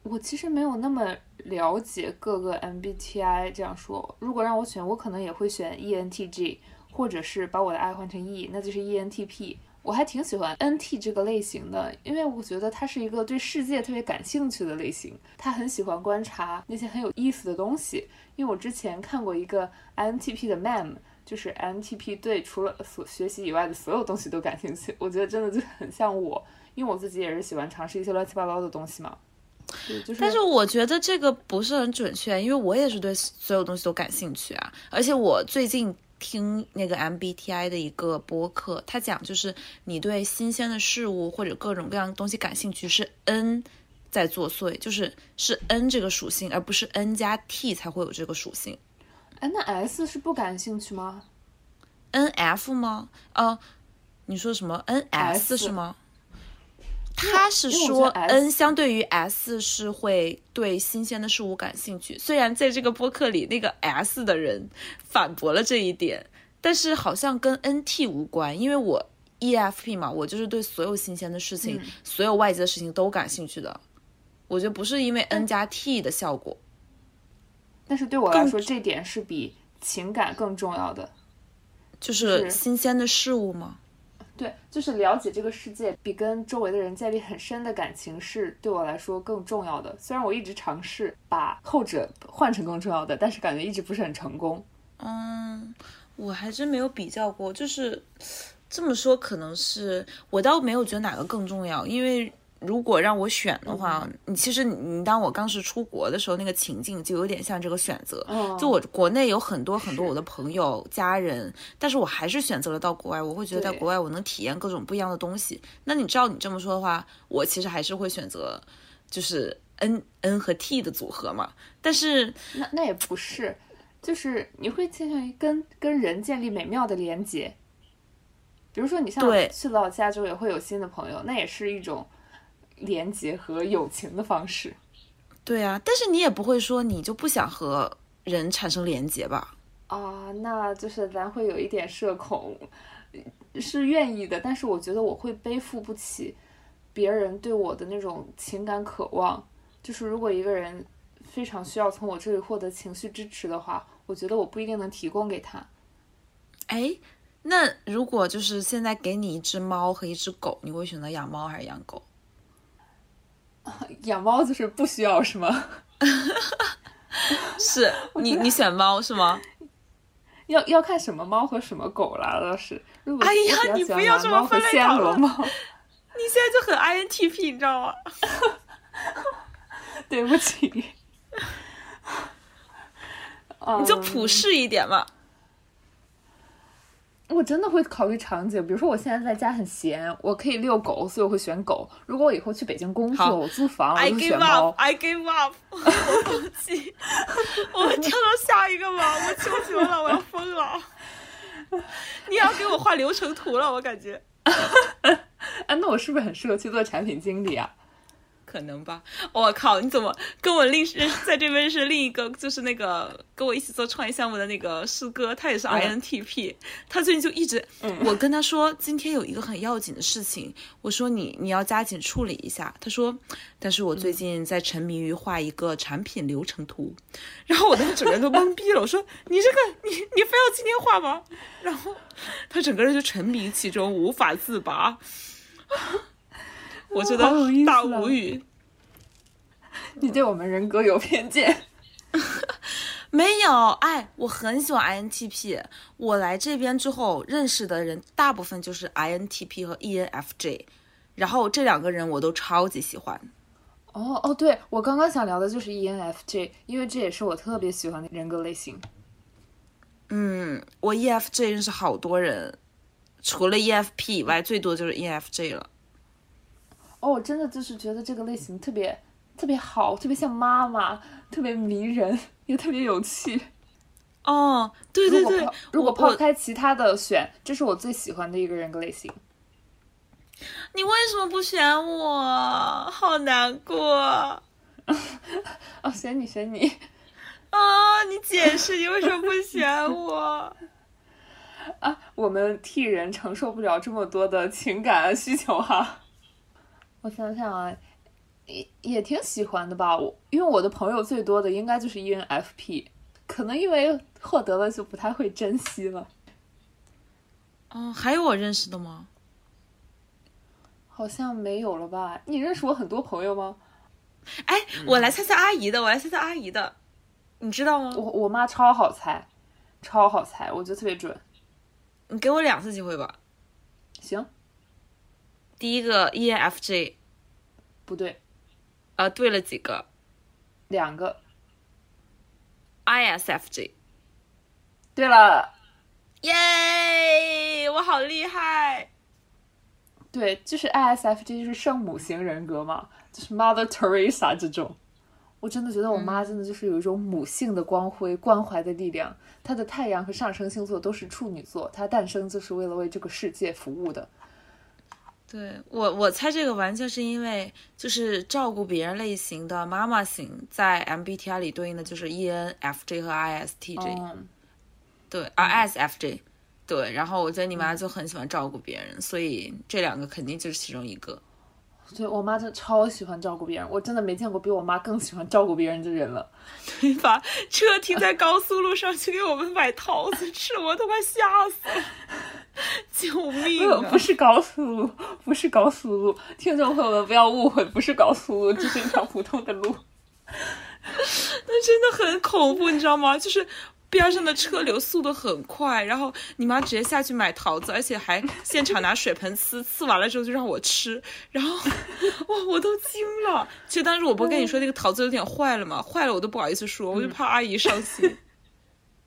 [0.03, 6.59] 我其实没有那么了解各个 MBTI，这样说，如果让我选，我可能也会选 E ENTJ，
[6.93, 9.57] 或者是把我的 I 换成 E，那就是 ENTP。
[9.83, 18.09] 我还挺喜欢 NT 这个类型的，因为我觉得他是一个对世界特别感兴趣的类型，他很喜欢观察那些很有意思的东西。
[18.37, 26.43] 因为我之前看过一个 INTP 的 mem，就是 INTP 对除了所学习以外的所有东西都感兴趣，我觉得真的就很像我，
[26.75, 29.17] 因为我自己也是喜欢尝试一些乱七八糟的东西嘛。
[29.87, 39.53] 对，就是，但是我觉得这个不是很准确，因为我也是对所有东西都感兴趣啊，而且我最近听那个 MBTI 的一个播客，他讲就是
[39.85, 43.65] 你对新鲜的事物或者各种各样的东西感兴趣是 N
[44.11, 48.79] 在作祟，就是是 N 这个属性，而不是 N 加 T 才会有这个属性。
[49.41, 51.23] 哎，那 S 是不感兴趣吗
[52.11, 53.09] ？N F 吗？
[53.35, 53.59] 哦，
[54.27, 55.97] 你说什么 N S S 是吗？
[57.17, 64.69] 他是说 N 相对于 S 是会对新鲜的事物感兴趣，虽然在这个播客里那个 S 的人
[65.05, 66.25] 反驳了这一点，
[66.61, 69.05] 但是好像跟 NT 无关，因为我
[69.41, 73.81] EFP 嘛，我就是对所有新鲜的事情、嗯所有外界的事情都感兴趣的。
[74.49, 76.57] 我觉得不是因为 N 加 T 的效果，
[77.87, 81.11] 但是对我来说，这点是比情感更重要的。
[82.01, 83.77] 就是是新鲜的事物吗？
[84.41, 89.95] 对，就是了解这个世界，比跟周围的人建立很深的感情是对我来说更重要的。
[89.99, 94.65] 虽然我一直尝试把后者换成更重要的，但是感觉一直不是很成功。
[94.97, 95.75] 嗯，
[96.17, 98.03] 我还真没有比较过，就是
[98.71, 108.25] 这么说，可能是我倒没有觉得哪个更重要，因为如果让我选的话，你其实你你当我刚是出国的时候，那个情境就有点像这个选择。
[108.29, 113.23] 嗯就我国内有很多很多我的朋友、家人，但是我还是选择了到国外。
[113.23, 115.61] 我会觉得在国外我能体验各种不一样的东西。
[115.85, 118.61] 那你照你这么说的话，我其实还是会选择
[119.11, 121.53] 就是 N N 和 T 的组合嘛。
[121.81, 123.57] 但是那那也不是，
[124.03, 127.57] 就是你会倾向于跟跟人建立美妙的连接。
[128.73, 132.07] 比如说，你像对去到加州也会有新的朋友，那也是一种
[132.81, 134.75] 连接和友情的方式。
[135.45, 137.91] 对啊，但是你也不会说你就不想和
[138.25, 139.55] 人产生连接吧？
[139.87, 142.57] 啊，那就是咱会有一点社恐，
[143.57, 146.37] 是愿意的，但是我觉得我会背负不起
[146.93, 149.43] 别人对我的那种情感渴望。
[149.83, 150.85] 就是如果一个人
[151.25, 155.67] 非常需要从我这里获得情绪支持的话，我觉得我不一定能提供给他。
[156.67, 156.95] 哎，
[157.43, 162.01] 那如果就是现在给你一只猫和一只狗，你会选择养猫还是养狗？
[164.05, 165.65] 养猫就是不需要 是吗？
[167.59, 169.41] 是你你选猫是吗？
[170.47, 172.83] 要要看什么猫和什么狗啦，倒是。
[173.05, 177.95] 如果哎呀你不要这么分类暹讨论罗猫，你现在就很 INTP，你知道吗？
[180.09, 180.67] 对不起。
[183.79, 185.07] 你就嗯普世一点嘛。
[187.31, 191.89] 我真的会考虑场景，比如说我现在在家很闲，我可以遛狗，所以我会选狗。
[192.05, 196.95] 如果我以后去北京工作，我租房，我就选猫 up, I give up，我放弃，
[197.73, 200.81] 我们跳到下一个吧，我求求了，我要疯了。
[202.29, 204.53] 你要给我画流程图了，我感觉啊，
[205.77, 207.71] 那我是不是很适合去做产品经理啊？
[208.51, 209.01] 可能吧。
[209.33, 216.57] 我靠，你怎么跟我另认在这边认识另一个，就是那个跟我一起做创业项目的那个师哥，他也是 INTP，、
[216.89, 217.65] 他最近就一直，
[218.05, 223.17] 我跟他说今天有一个很要紧的事情，我说你你要加紧处理一下，他说，
[223.61, 226.93] 但是我最近在沉迷于画一个产品流程图，
[227.47, 231.23] 然后我当时整个人都懵逼了，我说你这个你你非要今天画吗？
[231.63, 231.95] 然后
[232.49, 234.99] 他整个人就沉迷其中，无法自拔。
[236.91, 237.25] 我觉得
[237.65, 238.43] 大啊无语，
[239.95, 241.65] 你对我们人格有偏见。
[243.13, 245.63] 没有，哎，我很喜欢 INTP。
[245.97, 250.67] 我来这边之后认识的人，大部分就是 INTP 和 E ENFJ，
[251.15, 253.21] 然后这两个人我都超级喜欢。
[253.93, 258.81] 哦哦，对我刚刚想聊的就是 ENFJ，因为这也是我特别喜欢的人格类型。
[260.11, 262.57] 嗯，我 EFJ 认识好多人，
[263.23, 265.70] 除了 EFP 以外，最多就是 ENFJ 了。
[267.01, 269.03] 哦，我真的就是觉得这个类型特别
[269.37, 273.41] 特别好，特别像妈妈，特别迷人，也特别有趣。
[274.25, 279.13] 哦，对对对如果抛，如果抛开其他的选，这是我最喜欢的一个人格类型。
[280.75, 282.89] 你为什么不选我？
[282.91, 283.77] 好难过
[285.83, 286.71] 哦，选你，选你。
[287.51, 288.05] 啊！
[288.05, 290.55] 你解释你为什么不选我？
[291.81, 296.00] 啊，我们替人承受不了这么多的情感需求哈。
[297.03, 297.75] 我想想啊，
[298.47, 299.97] 也也挺喜欢的吧。
[299.97, 302.87] 我因为我的朋友最多的应该就是 E ENFP，
[303.27, 306.07] 可能因为获得了就不太会珍惜了。
[307.71, 309.07] 嗯，还有我认识的吗？
[310.89, 312.21] 好像没有了吧？
[312.27, 313.57] 你认识我很多朋友吗？
[314.45, 314.55] 哎，
[314.87, 316.77] 我来猜猜阿姨的，我来猜猜阿姨的，
[317.39, 317.95] 你知道吗？
[317.97, 319.27] 我我妈超好猜，
[319.81, 321.19] 超好猜，我觉得特别准。
[322.09, 323.19] 你给我两次机会吧。
[324.01, 324.27] 行，
[325.59, 326.95] 第一个 E ENFJ，
[327.91, 328.21] 不对，
[328.95, 329.87] 啊，对了几个
[330.69, 331.17] 两个。
[332.87, 333.73] ISFJ，
[334.95, 335.53] 对了，
[336.21, 337.69] 耶！
[337.69, 338.93] 我好厉害。
[340.13, 344.77] 对，就是 ISFJ 就是圣母型人格嘛，就是 Mother Teresa 这种。
[345.41, 349.17] 我真的觉得我妈真的就是有一种母性的光辉、关怀的力量。
[349.43, 354.09] 她的太阳和上升星座都是处女座，她诞生就是为了为这个世界服务的。
[355.31, 364.27] 对我，我猜这个完全是因为就是照顾别人类型的妈妈型，在 MBTI 里对应的就是 E ENFJ 和 ISTJ，、嗯，
[365.09, 366.19] 对啊 ISFJ，
[366.67, 371.23] 对，然后我觉得你妈就很喜欢照顾别人，所以这两个肯定就是其中一个。
[371.97, 376.29] 对我妈真的超喜欢照顾别人，我真的没见过比我妈更喜欢照顾别人的人了。
[376.81, 381.85] 对把车停在高速路上去给我们买桃子吃，我都快吓死了！
[382.93, 383.91] 救命不啊！
[383.91, 384.91] 不是高速路，
[385.25, 389.75] 不是高速路，听众朋友们不要误会，不是高速路，这是一条普通的路。
[391.47, 393.19] 那真的很恐怖，你知道吗？
[393.19, 393.47] 就是
[393.89, 401.03] 边上的车流速度很快，然后你妈直接下去买桃子，而且还现场拿水盆呲，呲完了之后就让我吃，
[401.33, 403.47] 然后哇，我都惊了。
[403.69, 405.83] 其实当时我不是跟你说那个桃子有点坏了嘛？
[405.83, 408.17] 坏了我都不好意思说，我就怕阿姨伤心。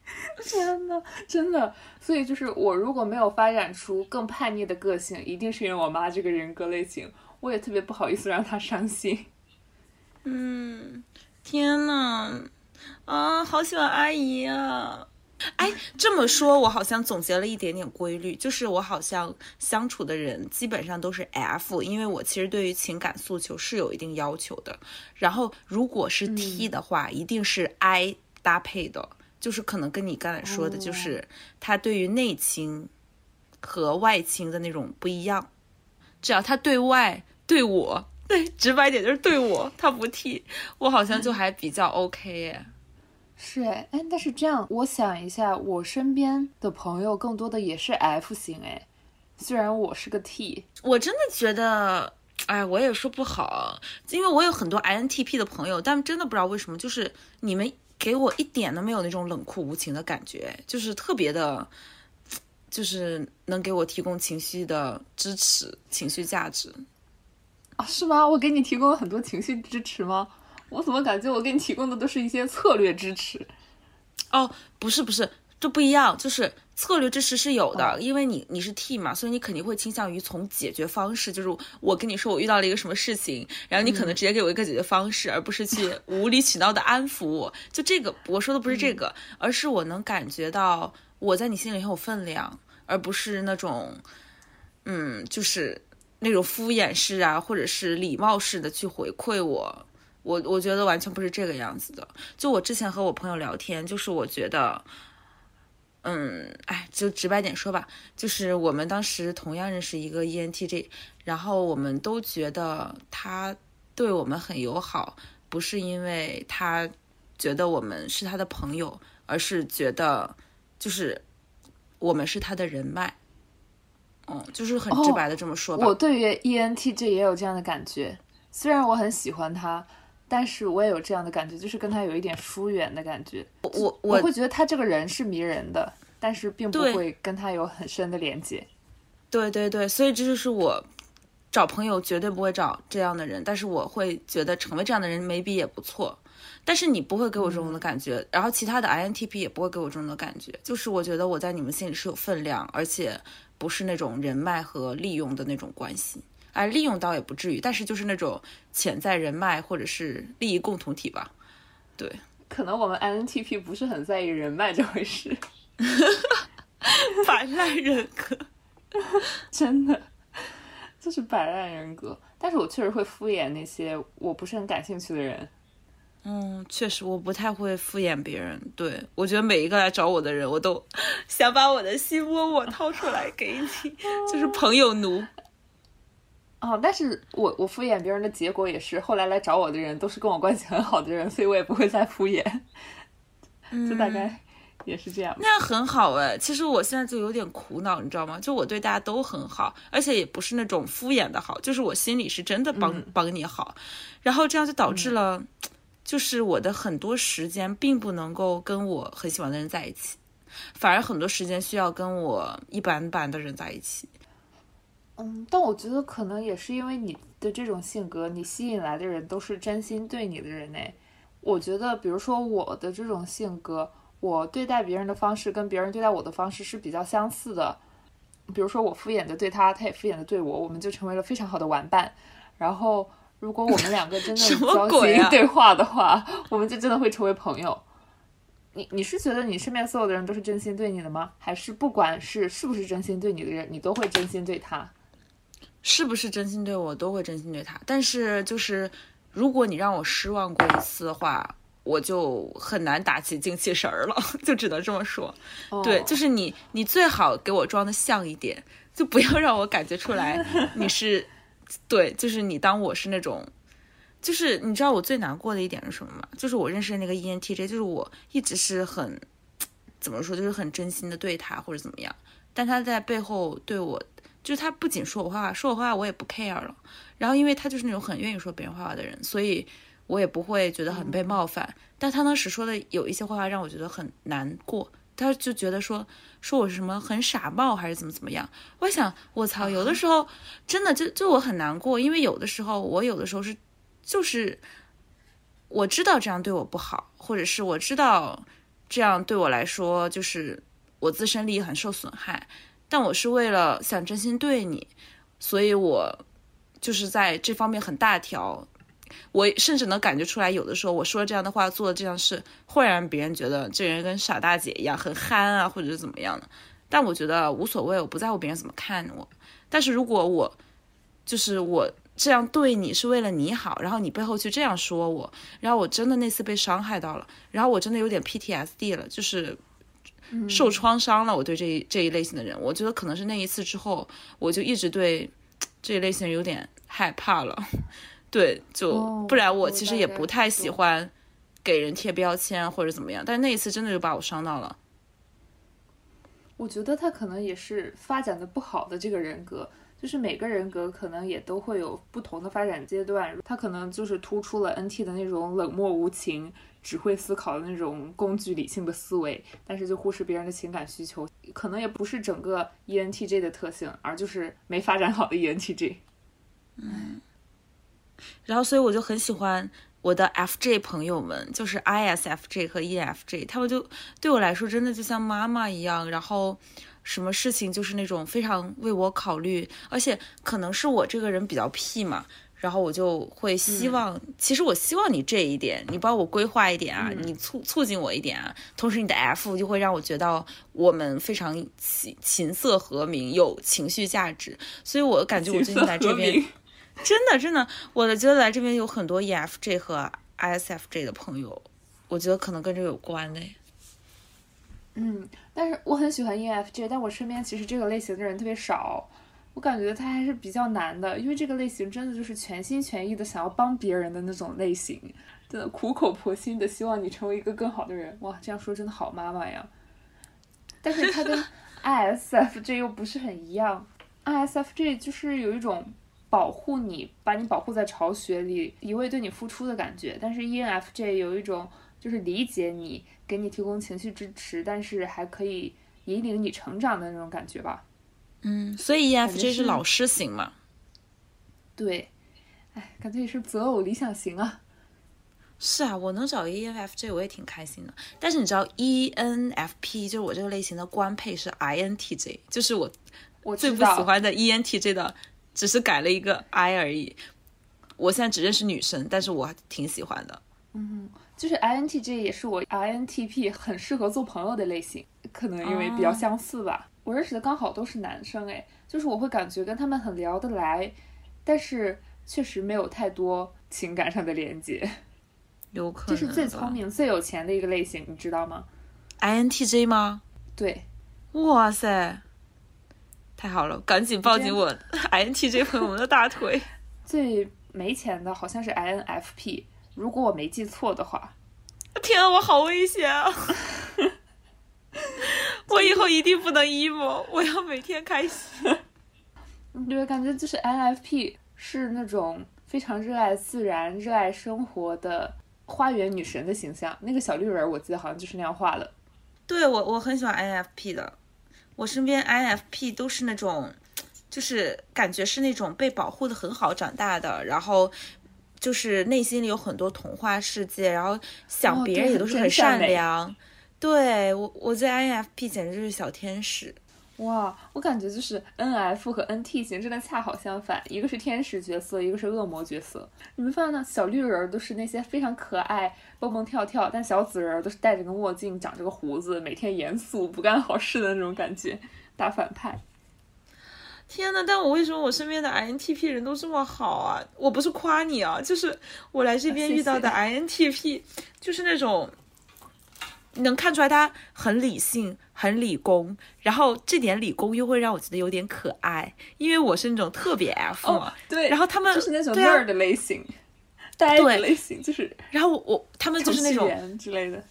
[0.44, 9.26] 天呐，真的，所以就是我如果没有发展出更叛逆的个性，一定是因为我妈这个人格类型，我也特别不好意思让她伤心。
[10.26, 11.04] 嗯，
[11.44, 12.44] 天呐，
[13.06, 15.08] 啊，好喜欢阿姨啊！
[15.58, 24.80] 哎，这么说，我好像总结了一点点规律，就是我好像相处的人基本上都是 F，因为我其实对于情感诉求是有一定要求的。
[25.16, 29.10] 然后如果是 T 的话，一定是 I 搭配的，
[29.44, 31.28] 就是可能跟你刚才说的，就是
[31.60, 32.88] 他对于内倾
[33.60, 35.50] 和外倾的那种不一样。
[36.22, 40.46] 只要他对外对我，对直白点就是对我，他不替
[40.78, 42.66] 我好像就还比较 OK 耶。
[43.36, 48.88] 是哎，哎，但是这样，我想一下，我身边的朋友更多的也是 F 型哎，
[49.36, 52.14] 虽然我是个 T，我真的觉得，
[52.46, 57.70] 哎，我也说不好，因为我有很多 INTP 的朋友，但真的不知道为什么，就是你们
[58.04, 61.66] 给我一点都没有那种冷酷无情的感觉，就是特别的，
[62.70, 66.70] 就是能给我提供情绪的支持、情绪价值。
[67.78, 68.28] 啊，是吗？
[68.28, 70.28] 我给你提供了很多情绪支持吗？
[70.68, 73.48] 我怎么感觉我给你提供的都是一些策略支持？
[74.32, 87.54] 哦，不是不是，这不一样，就是策略支持是有的，因为你你是 T 嘛，所以你肯定会倾向于从解决方式，就是我跟你说我遇到了一个什么事情，然后你可能直接给我一个解决方式，而不是去无理取闹的安抚我。
[87.72, 93.96] 就这个，我说的不是这个，而是我能感觉到我在你心里很有分量，而不是那种，
[94.86, 95.80] 嗯，就是
[96.20, 99.86] 那种敷衍式啊，或者是礼貌式的去回馈我。
[100.24, 102.08] 我我觉得完全不是这个样子的。
[102.38, 104.82] 就我之前和我朋友聊天，就是我觉得，
[106.04, 110.88] 嗯，哎，就直白点说吧，就是我们当时同样认识一个 ENTJ，
[111.24, 113.56] 然后我们都觉得他
[113.96, 115.16] 对我们很友好，
[115.50, 116.88] 不是因为他
[117.38, 120.36] 觉得我们是他的朋友，而是觉得
[120.78, 121.20] 就是
[122.00, 123.14] 我们是他的人脉。
[124.28, 125.86] 嗯，就是很直白的这么说吧。
[125.86, 128.18] 我对于 ENTJ 也有这样的感觉，
[128.52, 129.86] 虽然我很喜欢他，
[130.34, 133.46] 但是我也有这样的感觉，就是跟他有一点疏远的感觉。
[133.62, 138.66] 我我我会觉得他这个人是迷人的，但是并不会跟他有很深的连接。
[139.30, 140.84] 对对对，所以这就是我
[141.52, 146.18] 找朋友绝对不会找这样的人，但是我会觉得成为这样的人 maybe 也不错。
[146.66, 153.22] 但是你不会给我这种的感觉，然后其他的 INTP 也不会给我这种的感觉，就是我觉得我在你们心里是有分量，而且
[153.60, 156.24] 不是那种人脉和利用的那种关系。
[156.54, 158.42] 哎，利用倒也不至于，但是就是那种
[158.72, 161.32] 潜在人脉或者是利益共同体吧。
[161.98, 162.12] 对，
[162.48, 165.36] 可能我们 INTP 不是很在意人脉这回事，
[167.28, 168.38] 摆烂人格。
[169.50, 170.00] 真的
[171.00, 172.20] 就是摆烂人格。
[172.38, 175.50] 但是我确实会敷衍那些我不是很感兴趣的人。
[176.26, 178.62] 嗯，确实，我不太会敷衍别人。
[178.76, 180.86] 对我觉得每一个来找我的人，我都
[181.28, 183.90] 想把我的心窝窝掏出来给你，
[184.32, 185.26] 就是朋友奴。
[186.64, 192.42] 哦，但是我我敷衍别人的结果也是，后来来找我的人都是跟我关系很好的人，所以我也不会再敷衍，
[193.90, 194.40] 就大概
[194.86, 195.36] 也是这样。
[195.42, 198.40] 那样很好哎，其实我现在就有点苦恼，你知道吗？
[198.40, 203.76] 就我对大家都很好，而且也不是那种敷衍的好，就是我心里是真的帮、嗯帮你好，
[204.22, 205.44] 然后这样就导致了，
[206.06, 210.18] 就是我的很多时间并不能够跟我很喜欢的人在一起，
[210.76, 214.08] 反而很多时间需要跟我一般般的人在一起。
[215.18, 220.94] 嗯，但我觉得可能也是因为你的这种性格，你吸引来的人都是真心对你的人哎。
[221.42, 227.78] 我觉得，比如说我的这种性格，我对待别人的方式跟别人对待我的方式是比较相似的。
[228.54, 232.12] 比如说我敷衍的对他，他也敷衍的对我，我们就成为了非常好的玩伴。
[232.58, 233.10] 然后
[233.40, 234.42] 如果我们两个真的
[234.74, 237.78] 交心对话的话，我们就真的会成为朋友。
[238.74, 241.34] 你你是觉得你身边所有的人都是真心对你的吗？
[241.38, 244.90] 还是不管是是不是真心对你的人，你都会真心对他？
[245.84, 248.90] 是不是真心对我都会真心对他，但是就是
[249.32, 255.36] 如果你让我失望过一次的话，我就很难打起精气神儿了， 就只能这么说。
[255.84, 258.64] 对，哦就是你，你最好给我装的像一点，
[258.94, 260.44] 就不要让我感觉出来
[260.76, 261.28] 你是，
[261.90, 263.46] 对，就是你当我是那种，
[264.22, 266.26] 就是你知道我最难过的一点是什么吗？
[266.38, 269.20] 就是我认识的那个 E ENTJ，就是我一直是很
[270.00, 272.16] 怎么说，就是很真心的对他或者怎么样，
[272.54, 274.02] 但他在背后对我，
[274.44, 276.76] 就是他不仅说我坏话，说我坏话我也不 care 了。
[277.18, 279.66] 然后因为他就是那种很愿意说别人坏话的人，所以
[280.08, 281.74] 我也不会觉得很被冒犯。
[281.98, 286.06] 但他当时说的有一些坏话让我觉得很难过，他就觉得说
[286.42, 288.50] 说我是什么很傻帽还是怎么怎么样。
[288.80, 290.28] 我想我操，有的时候
[290.68, 293.56] 真的就就我很难过，因为有的时候我有的时候是
[294.04, 294.60] 就是
[295.70, 298.46] 我知道这样对我不好，或者是我知道
[298.90, 300.62] 这样对我来说就是
[301.00, 302.48] 我自身利益很受损害，
[302.94, 304.88] 但我是为了想真心对你，
[305.40, 306.16] 所以我
[306.80, 308.68] 就是在这方面很大条。
[309.32, 316.48] 我甚至能感觉出来，有的时候我说这样的话，做了这样事，会让别人觉得这人跟傻大姐一样，很憨啊，或者是怎么样的。
[316.88, 319.28] 但我觉得无所谓，我不在乎别人怎么看我。
[319.70, 320.56] 但是如果我
[321.26, 329.58] 就是我这样对你是为了你好，然后你背后去这样说我，然后我真的那次被伤害到了，然后我真的有点 PTSD 了，就是
[330.50, 331.36] 受创伤了。
[331.36, 334.08] 我对这一这一类型的人，我觉得可能是那一次之后，
[334.40, 335.30] 我就一直对
[335.82, 337.58] 这一类型人有点害怕了。
[338.30, 341.10] 对，就、哦不然我我其实也不太喜欢
[341.64, 344.76] 给人贴标签或者怎么样，但是那一次真的就把我伤到了。
[346.58, 349.70] 我觉得他可能也是发展的不好的这个人格，
[350.02, 353.38] 就是每个人格可能也都会有不同的发展阶段。
[353.44, 356.52] 他可能就是突出了 NT 的那种冷漠无情、
[356.84, 361.28] 只会思考的那种工具理性的思维，但是就忽视别人的情感需求。
[361.54, 366.02] 可能也不是整个 E N T J 的特性，而就是没发展好的 E N T J。
[366.76, 367.22] 嗯
[368.46, 369.70] 然后所以我就很喜欢
[370.02, 373.88] 我的 FJ 朋友们，就是 ISFJ 和 E F J，他们就
[374.22, 376.58] 对我来说真的就像妈妈一样，然后
[377.04, 382.26] 什么事情就是那种非常为我考虑，而且可能是我这个人比较屁嘛。
[382.64, 388.56] 然后我就会希望，其实我希望你这一点，你帮我规划一点啊，你促促进我一点啊。
[388.78, 394.58] 同时，你的 F 就会让我觉得我们非常琴琴瑟和鸣，有情绪价值。
[394.82, 396.42] 所以我感觉我最近来这边，
[397.04, 401.62] 真的真的，我觉得来这边有很多 EFJ 和 ISFJ 的朋友，
[402.08, 403.56] 我觉得可能跟这个有关嘞。
[404.96, 409.10] 嗯，但是我很喜欢 ENFJ，但我身边其实这个类型的人特别少。
[409.54, 415.00] 我感觉他还是比较难的，因为这个类型真的就是全心全意的想要帮别人的那种类型，
[415.48, 418.18] 真的苦口婆心的希望你成为一个更好的人。
[418.22, 419.68] 哇，这样说真的好妈妈呀！
[420.82, 421.44] 但是他跟
[421.84, 423.86] ISFJ 又不是很一样
[424.26, 425.86] ，ISFJ 就是有一种
[426.30, 430.18] 保护你，把你保护在巢穴里，一味对你付出的感觉。
[430.20, 435.74] 但是 ENFJ 有一种就是理解你，给你提供情绪支持，但是还可以
[436.06, 437.86] 引领你成长的那种感觉吧。
[438.44, 440.54] 嗯，所以觉 EFJ 是是老师型嘛？
[441.76, 442.10] 对，
[442.74, 444.62] 哎，感觉也是择偶理想型啊。
[445.60, 447.94] 是啊，我能找一个 ENFJ 我也挺开心的。
[448.20, 452.92] 但是你知道 ENFP 就是我这个类型的官配是 INTJ，就是我
[453.44, 455.16] 我最不喜欢的 E ENTJ 的，
[455.54, 457.16] 只是改了一个 I 而已。
[457.96, 460.42] 我现在只认识女生，但是我挺喜欢的。
[460.74, 466.90] 嗯就是 INTJ 也是我 INTP 很适合做朋友的类型，可能因为比较哦相似吧。
[467.04, 470.92] 我认识的刚好都是男生，哎，就是我会感觉跟他们很聊得来，
[471.44, 474.90] 但是确实没有太多情感上的连接。
[475.72, 478.64] 有可能这是最聪明、最有钱的一个类型，你知道吗
[479.20, 480.22] ？INTJ 吗？
[480.56, 480.86] 对，
[481.32, 482.22] 哇塞，
[483.36, 483.80] 太好了！
[483.82, 484.72] 赶紧抱紧我
[485.12, 486.62] INTJ 朋友们的大腿。
[487.04, 489.64] 最没钱的好像是 INFP，
[489.96, 491.34] 如果我没记错的话。
[492.02, 493.30] 天啊，我好危险啊！
[495.70, 498.76] 我以后一定不能 emo，我要每天开心。
[499.90, 505.34] 对，感觉就是 INFP 是那种非常热爱自然、热爱生活的
[505.66, 506.96] 花园女神的形象。
[507.02, 508.92] 那个小绿人儿，我记得好像就是那样画的。
[509.48, 511.14] 对我，我很喜欢 INFP 的。
[511.76, 513.74] 我身边 INFP 都是那种，
[514.30, 517.92] 就是感觉是那种被保护的很好长大的，然后
[518.60, 523.36] 就是内心里有很多童话世界，然后想哦别人也都是很善良。
[523.84, 526.74] 对我我在 INFP 简直就是小天使。
[527.18, 533.10] 哇，我感觉就是 N F 和 N T 型真的恰好相反，一个是天使角色，一个是恶魔角色。
[533.36, 533.86] 你们发现呢？
[533.86, 541.78] 小绿人都是那些非常可爱、蹦蹦跳跳，但小紫人都是戴着个墨镜、长着个胡子，每天严肃不干好事的那种感觉，
[542.16, 542.80] 大反派。
[544.08, 547.22] 天呐，但我为什么我身边的 INTP 人都这么好啊？
[547.36, 548.80] 我不是夸你啊，就是
[549.12, 551.02] 我来这边遇到的 INTP，
[551.42, 552.10] 就是那种
[553.36, 563.26] 能看出来他很理性、很理工，然后这点理工又会让我觉得有点可爱，因为我是那种特别 F 对，然后他们就是那种 nerd 的类型，
[563.98, 567.44] 呆类型，就是然后我我他们就是那种之类的。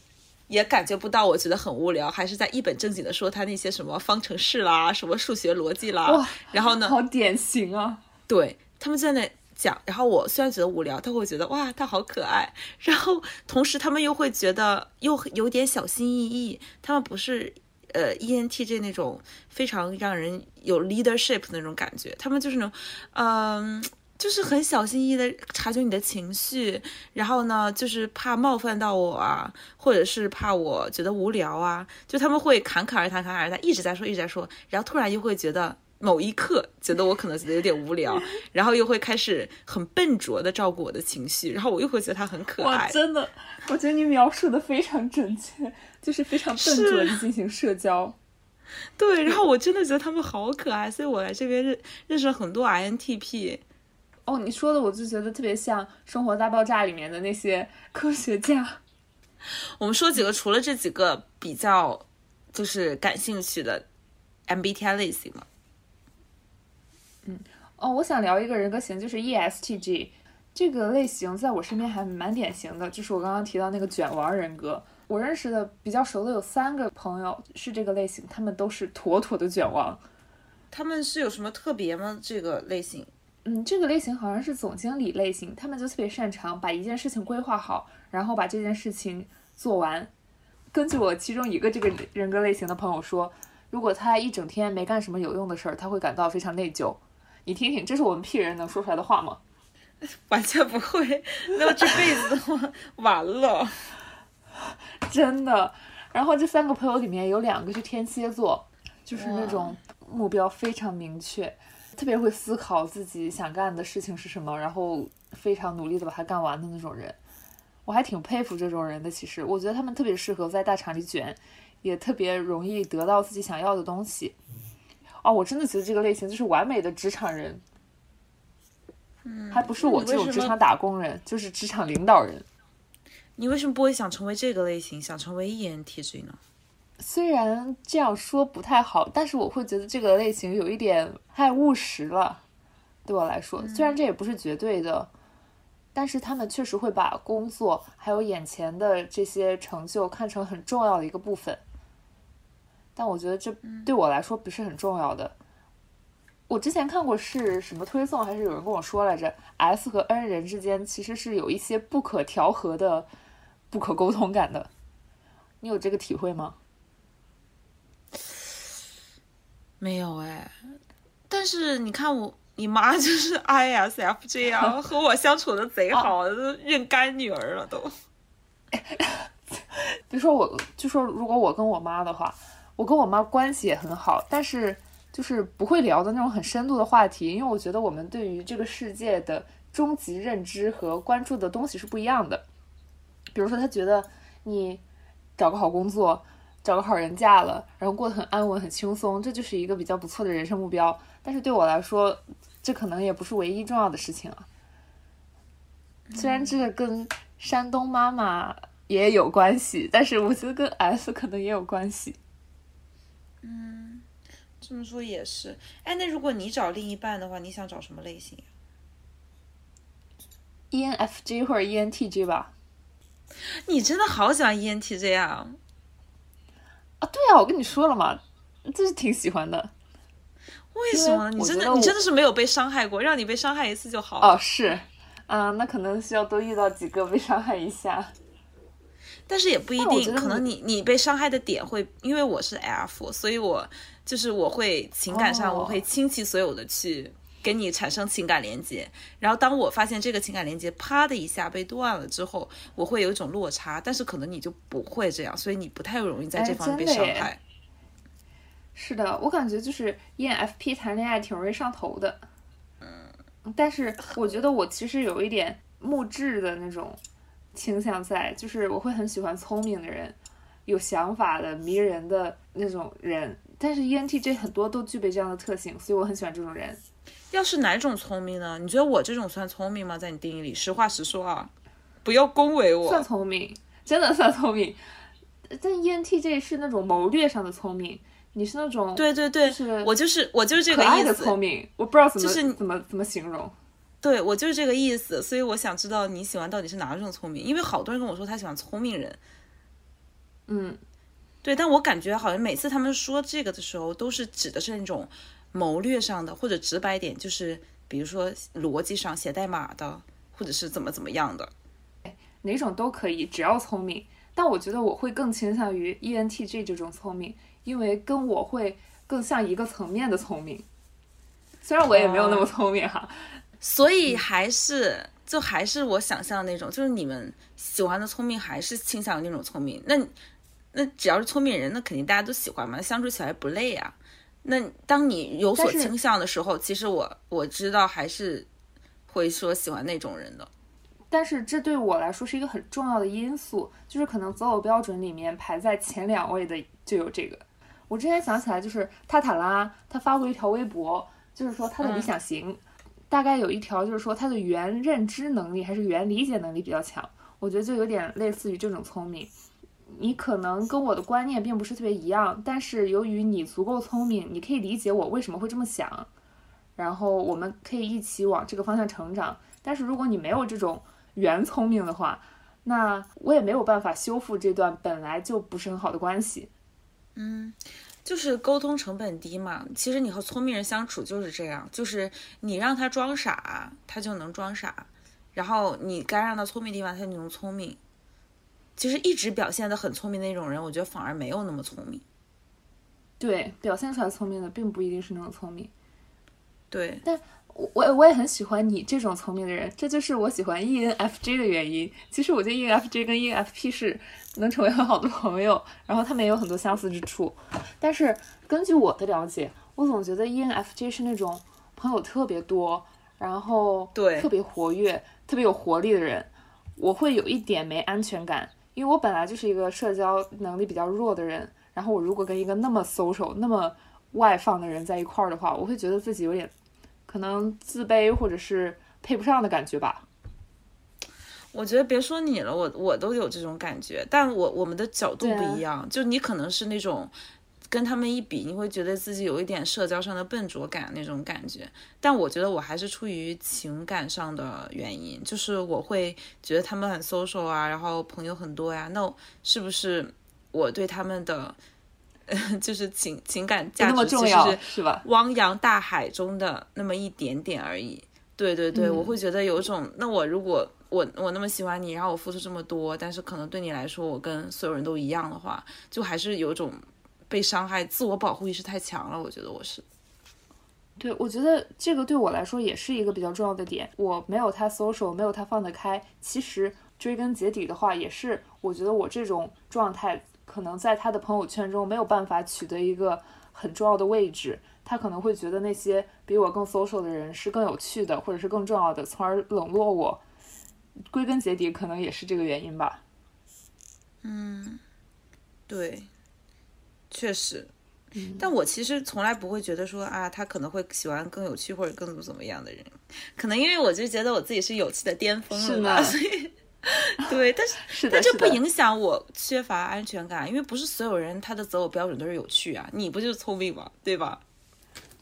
[0.48, 7.96] 也感觉不到我觉得很无聊，还是在一本正经的说他那些什么方程式啦、什么数学逻辑啦哇，然后呢，好典型啊！
[8.28, 9.32] 对他们在那
[9.62, 17.52] 讲，然后我虽然觉得无聊，他会觉得哇，他好可爱，然后同时他们又会觉得又有点小心翼翼，他们不是
[17.92, 22.72] 呃 ENTJ 那种非常让人有 leadership 那种感觉，他们就是那种
[23.12, 23.84] 嗯。
[24.18, 26.80] 就是很小心翼翼的察觉你的情绪，
[27.12, 42.90] 然后呢，就是怕冒犯到我啊，或者是怕我觉得无聊啊，就他们会侃侃而谈，侃侃而谈，一直在说，一直在说，然后突然又会觉得某一刻觉得我可能觉得有点无聊， 然后又会开始很笨拙的照顾我的情绪，然后我又会觉得他很可，爱。
[42.90, 43.28] 真的，
[43.68, 45.72] 我觉得你描述的非常准确，
[46.02, 48.12] 就是非常笨拙的进行社交。
[48.98, 51.78] 对，然后我真的觉得他们好可爱，所以我来这边认
[52.08, 53.60] 认识了很多 INTP。
[54.24, 58.80] 哦，你说的我就觉得特别像《生活大爆炸》里面的那些科学家。
[59.78, 62.06] 我们说几个除了这几个比较
[62.52, 63.84] 就是感兴趣的
[64.46, 65.44] MBTI 类型嘛，
[67.82, 70.10] 哦，我想聊一个人格型，就是 E ESTG
[70.54, 74.80] 这个类型，在我身边还蛮典型的，就是我刚刚提到那个卷王人格。
[75.08, 79.98] 我认识的比较熟的有三个朋友是这个类型，他们都是妥妥的卷王。
[80.70, 82.16] 他们是有什么特别吗？
[82.22, 83.04] 这个类型？
[83.46, 89.26] 嗯，这个类型好像是总经理类型，他们就特别擅长把一件事情规划好，然后把这件事情
[89.56, 90.08] 做完。
[90.70, 93.32] 根据我其中一个这个人格类型的朋友说，
[93.70, 96.94] 如果他一整天没干什么有用的事儿，他会感到非常内疚。
[97.44, 99.38] 你听听，这是我们 P 人能说出来的话吗？
[100.30, 101.22] 完全不会，
[101.58, 103.68] 那这辈子的话完了。
[105.10, 105.72] 真的。
[106.12, 108.62] 然后这三个朋友里面有两个是天蝎座，
[109.04, 109.74] 就是那种
[110.10, 111.46] 目标非常明确，
[111.96, 117.14] 特别会思考自己想干的事情是什么，然后非常努力的把它干完的那种人。
[117.84, 119.10] 我还挺佩服这种人的。
[119.10, 121.34] 其实我觉得他们特别适合在大厂里卷，
[121.80, 124.34] 也特别容易得到自己想要的东西。
[125.22, 127.60] 哦，我真的觉得这个类型就是完美的职场人。
[129.24, 132.42] 嗯，还不是我这种职场打工人，就是职场领导人。
[133.36, 136.34] 你为什么不会想成为这个类型，想成为 E ENTJ 呢？
[136.98, 142.40] 虽然这样说不太好，但是我会觉得这个类型有一点太务实了，
[143.06, 143.66] 对我来说。
[143.68, 145.08] 虽然这也不是绝对的，
[145.92, 151.56] 但是他们确实会把工作还有眼前的这些成就看成很重要的一个部分。
[152.94, 155.36] 但我觉得这对我来说不是很重要的。
[156.48, 163.06] 我之前看过是什么推送，还是有人跟我说来着？S 和 N 人之间其实是有一些不可调和的、
[163.70, 164.68] 不可沟通感的。
[165.60, 166.54] 你有这个体会吗？
[169.78, 170.50] 没有哎，
[171.28, 176.34] 但是你看我，你妈就是 ISFJ 啊，和我相处的贼好，都
[176.64, 177.90] 认干女儿了都。
[180.08, 182.34] 比如说我，就说如果我跟我妈的话，
[182.76, 184.76] 我跟我妈关系也很好，但是
[185.12, 192.44] 就是不会聊的那种很深度的话题，因为我觉得我们对于这个世界的终极认知和关注的东西是不一样的。
[193.32, 194.02] 比如说，她觉得
[194.44, 194.78] 你
[195.36, 196.22] 找个好工作，
[196.62, 200.98] 找个好人嫁了，然后过得很安稳、很轻松，这就是一个比较不错的人生目标。
[201.22, 202.18] 但是对我来说，
[202.62, 204.46] 这可能也不是唯一重要的事情啊。
[206.14, 207.06] 虽然这跟
[207.38, 208.54] 山东妈妈
[208.88, 212.14] 也有关系，但是我觉得跟 S 可能也有关系。
[214.60, 215.58] 这么说也是。
[215.82, 218.44] 哎，那如果你找另一半的话，你想找什么类型呀
[220.70, 222.52] ？ENFJ 或者 E ENTJ 吧。
[223.66, 225.48] 你真的好喜欢 E ENTJ 啊！
[227.00, 228.20] 啊，对啊，我跟你说了嘛，
[228.74, 229.70] 这是挺喜欢的。
[230.74, 231.28] 为什么？
[231.30, 234.34] 你真的你真的是没有被伤害过，让你被伤害一次就好了。
[234.34, 234.78] 哦，是，
[235.26, 238.12] 嗯、那可能需要多遇到几个被伤害一下。
[239.32, 243.66] 但是也不一定，可能你你你被伤害的点会，因为我是 F，所以我
[244.04, 247.10] 就是我会情感上哦我会倾其所有的去
[247.42, 248.86] 跟你产生情感连接。
[249.18, 257.40] 然后当我发现这个情感连接啪的一下被断了之后，我会有一种落差，但是可能你就不会这样，所以你不太容易在这哎方面被伤害。
[258.74, 262.20] 是的，我感觉就是 E ENFP 谈恋爱挺容易上头的。
[262.82, 266.94] 嗯，但是我觉得我其实有一点木质的那种
[267.54, 270.14] 倾向在，就是我会很喜欢聪明的人，
[270.64, 273.36] 有想法的、迷人的那种人。
[273.58, 276.76] 但是 E ENTJ 很多都具备这样的特性，所以我很喜欢这种人。
[277.30, 278.58] 要是哪种聪明呢？
[278.58, 279.96] 你觉得我这种算聪明吗？
[279.96, 281.48] 在你定义里，实话实说啊，
[282.02, 283.02] 不要恭维我算。
[283.02, 284.74] 聪明，真的算聪明。
[285.60, 287.98] 但 E ENTJ 是那种谋略上的聪明，
[288.32, 291.36] 你是那种对对对，就是我就是我就是这个意可爱的聪思。
[291.36, 293.50] 明，我不知道怎么、就是你怎么怎么形容。
[294.02, 299.16] 对我就是这个意思，所以我想知道你喜欢到底是哪种聪明，因为好多人跟我说他喜欢聪明人。
[300.48, 300.76] 嗯，
[301.40, 305.08] 对，但我感觉好像每次他们说这个的时候，都是指的是那种
[305.52, 311.48] 谋略上的，或者直白点，就是比如说逻辑上写代码的，或者是怎么怎么样的。
[312.42, 314.04] 哪种都可以，只要聪明。
[314.34, 317.32] 但我觉得我会更倾向于 E ENTJ 这种聪明，
[317.62, 318.76] 因为跟我会
[319.06, 320.64] 更像一个层面的聪明。
[321.60, 323.08] 虽然我也没有那么聪明哈，
[323.62, 329.80] 所以还是就还是我想象的那种，就是你们喜欢的聪明，还是倾向于那种聪明。
[329.86, 329.96] 那
[330.72, 333.94] 那只要是聪明人，那肯定大家都喜欢嘛，相处起来不累啊。
[334.42, 338.44] 那当你有所倾向的时候，其实我我知道还是
[339.06, 340.48] 会说喜欢那种人的。
[341.08, 347.38] 但是这对我来说是一个很重要的因素，就是可能择偶标准里面排在前两位的就有这个。
[347.86, 352.58] 我之前想起来，就是塔塔拉他发过一条微博，就是说他的理想型、
[353.12, 357.06] 大概有一条就是说他的原认知能力还是原理解能力比较强，
[357.38, 359.28] 我觉得就有点类似于这种聪明。
[359.98, 366.06] 你可能跟我的观念并不是特别一样，但是由于你足够聪明，你可以理解我为什么会这么想，
[366.74, 369.36] 然后我们可以一起往这个方向成长。
[369.60, 370.80] 但是如果你没有这种
[371.12, 372.18] 原聪明的话，
[372.64, 376.48] 那我也没有办法修复这段本来就不是很好的关系。
[377.16, 377.52] 嗯
[378.04, 379.66] 就是沟通成本低嘛。
[379.74, 384.70] 其实你和聪明人相处就是这样，就是你让他装傻，他就能装傻；
[385.32, 387.76] 然后你该让他聪明的地方，他就能聪明。
[388.76, 392.00] 其实一直表现的很聪明的那种人，我觉得反而没有那么聪明。
[393.18, 395.68] 对，表现出来聪明的并不一定是那种聪明。
[396.68, 397.20] 对，我
[397.54, 401.90] 我我也很喜欢你这种聪明的人，这就是我喜欢 E ENFJ 的原因。
[402.10, 403.98] 其实我觉得 E ENFJ 跟 ENFP 是
[404.36, 407.32] 能成为很好的朋友，然后他们也有很多相似之处。
[407.78, 411.38] 但是根据我的了解，我总觉得 E ENFJ 是那种
[411.76, 412.82] 朋友特别多，
[413.18, 416.24] 然后对特别活跃、特别有活力的人，
[416.76, 423.70] 我会有一点没安全感，因为我本来就是一个社交能力比较弱的人，然后我如果跟一个那么 social、那么
[424.12, 426.48] 外放的人在一块儿的话，我会觉得自己有点
[427.12, 430.02] 可能自卑或者是配不上的感觉吧。
[431.52, 435.86] 我觉得别说你了，我我都有这种感觉，但我我们的角度不一样。
[435.90, 437.06] 就你可能是那种
[437.68, 441.70] 跟他们一比，你会觉得自己有一点社交上的笨拙感那种感觉。
[442.00, 450.10] 但我觉得我还是出于情感上的原因，就是我会觉得他们很 social 啊，然后朋友很多呀，那是不是
[450.52, 451.54] 我对他们的
[452.60, 455.02] 就是情情感价那么值其实重要是是吧？
[455.06, 458.02] 汪洋大海中的那么一点点而已。
[458.36, 466.72] 对对对，嗯我会觉得有一种，那我如果我我那么喜欢你，然后我付出这么多，但是可能对你来说，我跟所有人都一样的话，就还是有一种
[467.28, 469.22] 被伤害，自我保护意识太强了。
[469.22, 469.82] 我觉得我是，
[470.98, 473.88] 对，我觉得这个对我来说也是一个比较重要的点。
[473.96, 476.02] 我没有他 social，没有他放得开。
[476.20, 483.20] 其实追根结底的话，也是我觉得我这种状态可能在他的朋友圈中没有办法取得一个
[483.52, 484.58] 很重要的位置。
[484.84, 490.20] 他可能会觉得那些比我更 social 的人是更有趣的，或者是更重要的，从而冷落我。
[491.10, 493.00] 归根结底，可能也是这个原因吧。
[494.22, 494.78] 嗯
[495.66, 496.02] 对，
[497.10, 497.68] 确实。
[498.14, 502.84] 嗯但我其实从来不会觉得说啊，他可能会喜欢更有趣或者更怎么怎么样的人，
[503.36, 506.52] 可能因为我就觉得我自己是有趣的巅峰是了吧，吗所以
[507.30, 513.90] 对，但是是这不影响我缺乏安全感，因为不是所有人他的择偶标准都是有趣啊，你不就是聪明吗？
[514.02, 514.40] 对吧？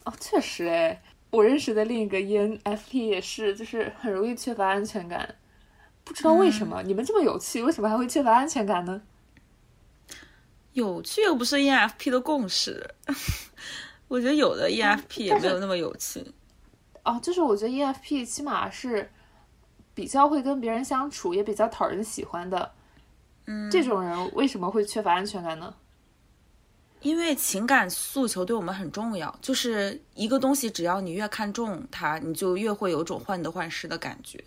[0.03, 5.35] 哦，确实哎，我认识的另一个 E ENFP 也是，就是很容易缺乏安全感。
[6.03, 9.01] 不知道为什么、你们这么有趣，为什么还会缺乏安全感呢？
[10.73, 12.95] 有趣又不是 ENFP 的共识，
[14.07, 16.25] 我觉得有的 ENFP 也没有那么有趣。
[17.03, 19.11] 哦，就是我觉得 ENFP 起码是
[20.01, 22.71] 比较会跟别人相处，也比较讨人喜欢的。
[23.45, 25.71] 嗯，这种人为什么会缺乏安全感呢？
[27.01, 34.43] 因为情感诉求对我们很重要，就是一个东西，只要你越看重它，你就越会有种患得患失的感觉。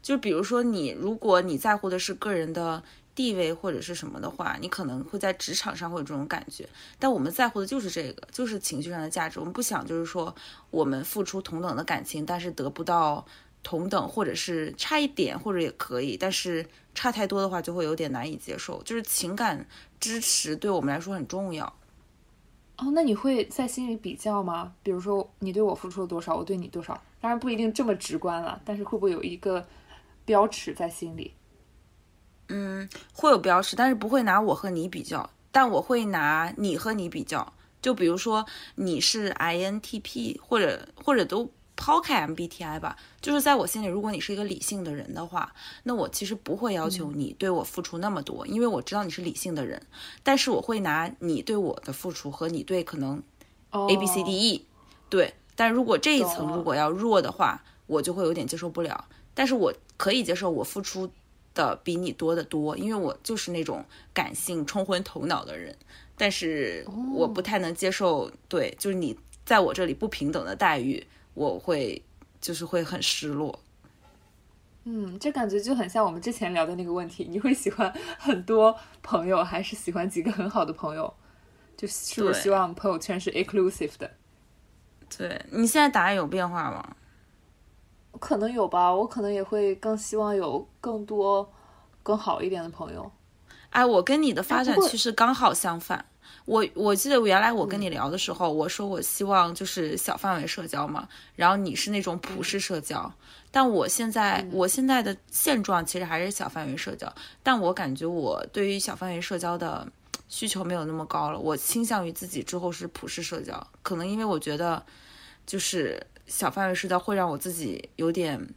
[0.00, 2.82] 就比如说你，如果你在乎的是个人的
[3.14, 6.66] 地位或者是什么的话，你可能会在职场上会有这种感觉。
[6.98, 9.38] 但我们在乎的就是这个，就是情绪上的价值。
[9.38, 10.34] 我们不想就是说
[10.70, 13.26] 我们付出同等的感情，但是得不到
[13.62, 18.82] 同等，或者是差一点，或者也可以，但是差太多的话就会有点难以接受。
[18.82, 19.66] 就是情感
[19.98, 21.66] 支持对我们来说很重要。
[22.78, 24.72] 哦，那你会在心里比较吗？
[24.82, 27.00] 比如说你对我付出了多少，我对你多少？
[27.20, 29.66] 当然不一定这么直观了，但是会不会有一个
[30.24, 31.34] 标尺在心里？
[32.48, 37.52] 嗯会有标尺，但是不会拿我和你比较，但我会拿你和你比较。
[37.82, 38.44] 就比如说
[38.74, 41.50] 你是 INTP，或者或者都
[41.80, 45.50] 抛开 MBTI 吧，就是在我心里，如果你是一个理性的人的话，
[45.84, 49.80] 那我其实不会要求你对我付出那么多，因为我知道你是理性的人。
[50.22, 53.22] 但是我会拿你对我的付出和你对可能
[53.70, 54.66] 哦 A B C D E，
[55.08, 55.32] 对。
[55.56, 59.06] 但如果这一层如果要弱的话，我就会有点接受不了。
[59.32, 61.10] 但是我可以接受我付出
[61.54, 65.74] 的比你多得多，因为我就是那种感性冲昏头脑的人。
[66.18, 71.06] 但是我不太能接受，对，就是你在我这里不平等的待遇，
[71.40, 72.04] 我会
[72.38, 73.58] 就是会很失落。
[74.84, 81.14] 嗯，这感觉就很像我们之前聊的那个问题，你会喜欢很多朋友，还是喜欢几个很好的朋友？
[81.78, 84.10] 就是不是希望朋友圈是 inclusive 的？
[85.16, 86.96] 对你现在答案有变化吗？
[88.18, 91.50] 可能有吧，我可能也会更希望有更多、
[92.02, 93.10] 更好一点的朋友。
[93.70, 96.04] 哎，我跟你的发展趋势刚好相反。
[96.46, 103.12] 我我记得原来我跟你聊的时候，我说我希望就是小范围社交嘛，然后你是那种普世社交，
[103.50, 107.12] 但我现在我现在的现状其实还是小范围社交，
[107.42, 109.86] 但我感觉我对于小范围社交的
[110.28, 114.84] 需求没有那么高了，我倾向于自己之后是普世社交，可能因为我觉得
[115.46, 118.54] 就是小范围社交会让我自己有点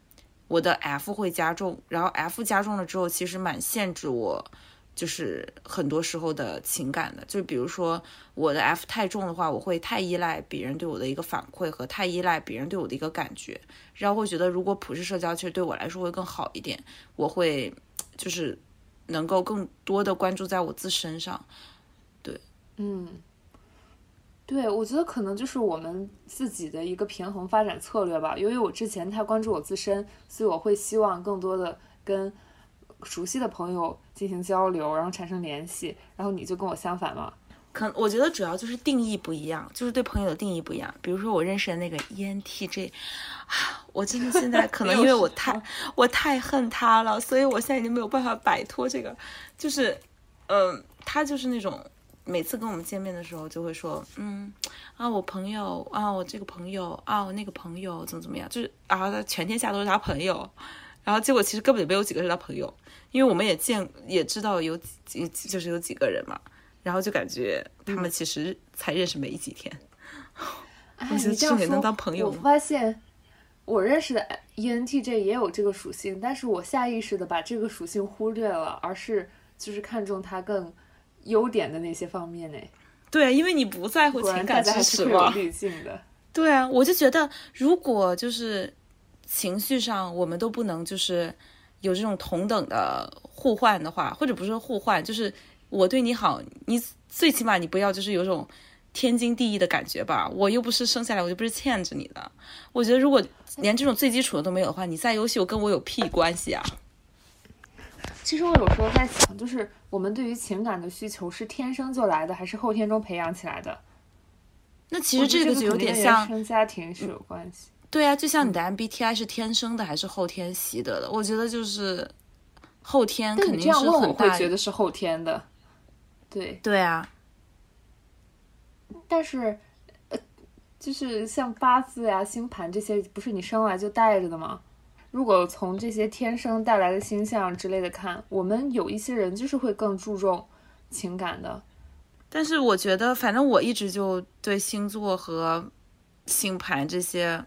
[0.48, 4.44] 我的 F 会加重，然后 F 加重了之后，其实蛮限制我。
[4.96, 8.02] 就是很多时候的情感的，就比如说
[8.36, 13.60] 我的 F 太重的话，我会太依赖别人对我的一个反馈和太依赖别人对我的一个感觉，
[13.96, 16.82] 然后会觉得如果普世社交其实对我来说会更好一点，
[17.16, 17.74] 我会
[18.16, 18.58] 就是
[19.08, 21.44] 能够更多的关注在我自身上。
[22.22, 22.40] 对
[22.78, 23.08] 嗯，
[24.46, 28.38] 对，我觉得可能就是我们自己的一个平衡发展策略吧。
[28.38, 32.32] 由于我之前太关注我自身，所以我会希望更多的跟
[33.04, 35.96] 熟悉的朋友进行交流，然后产生联系。
[36.16, 37.34] 然后你就跟我相反嘛。
[37.72, 40.94] 可我觉得主要就是定义不一样，就是对朋友的定义不一样。
[41.02, 42.92] 比如说我认识的那个 ENTJ，
[43.48, 45.60] 啊，我真的现在可能因为我太
[45.96, 49.18] 我太恨他了，所以我现在已经没有办法摆脱这个，
[49.58, 49.98] 就是，
[50.46, 51.84] 嗯、他就是那种
[52.26, 54.54] 每次跟我们见面的时候就会说，嗯，
[54.96, 60.48] 啊，我朋友啊，我这个朋友啊，我那个朋友怎么怎么样，就是啊，他全天下都是他朋友，
[61.04, 62.74] 然后结果其实根本就没有几个是他朋友，
[63.12, 66.40] 因为我们也见也知道有几就是有几个人嘛。
[66.82, 69.74] 然后就感觉他们其实才认识没几天，
[70.98, 73.02] 哎，你这样也能当朋友我发现
[73.64, 80.74] 我认识的 E ENTJ 也有这个属性，但是我下意识的把这个属性忽略了，而是就是看重他更
[81.24, 82.58] 优点的那些方面呢。
[83.10, 85.34] 对，啊因为你不在乎情感支持嘛。
[86.34, 88.74] 对啊，我就觉得如果就是
[89.36, 91.34] 情绪上我们都不能就是
[91.82, 95.34] 有这种同等的互换的话，或者不是互换，就是
[95.70, 96.80] 我对你好，你
[97.10, 98.48] 最起码你不要就是有种
[98.94, 100.30] 天经地义的感觉吧。
[100.30, 102.32] 我又不是生下来我就不是欠着你的。
[102.72, 103.20] 我觉得如果
[103.58, 106.64] 连这种最基础的都没有的话，你再优秀跟我有屁关系啊？
[108.24, 113.80] 其实我有时候在想，就是我们对于情感的需求是天生就来的，还是后天中培养起来的？
[114.90, 117.73] 那其实这个就有点像家庭是有关系。
[117.94, 121.12] 对啊，就像你的 MBTI 是天生的还是后天习得的？
[121.12, 122.10] 我觉得就是
[122.82, 124.28] 后天但肯定是你这样问，我会。
[124.36, 125.44] 觉得是后天的。
[126.28, 127.08] 对，对啊，
[129.08, 129.60] 但是，
[130.10, 130.18] 呃，
[130.80, 134.62] 就是像八字呀、星盘这些，不是你生来就带着的吗？
[135.12, 140.44] 如果从这些天生带来的星象之类的看，我们有一些人就是会更注重
[140.90, 141.62] 情感的。
[142.28, 145.70] 但是我觉得，反正我一直就对星座和
[146.26, 147.44] 星盘这些，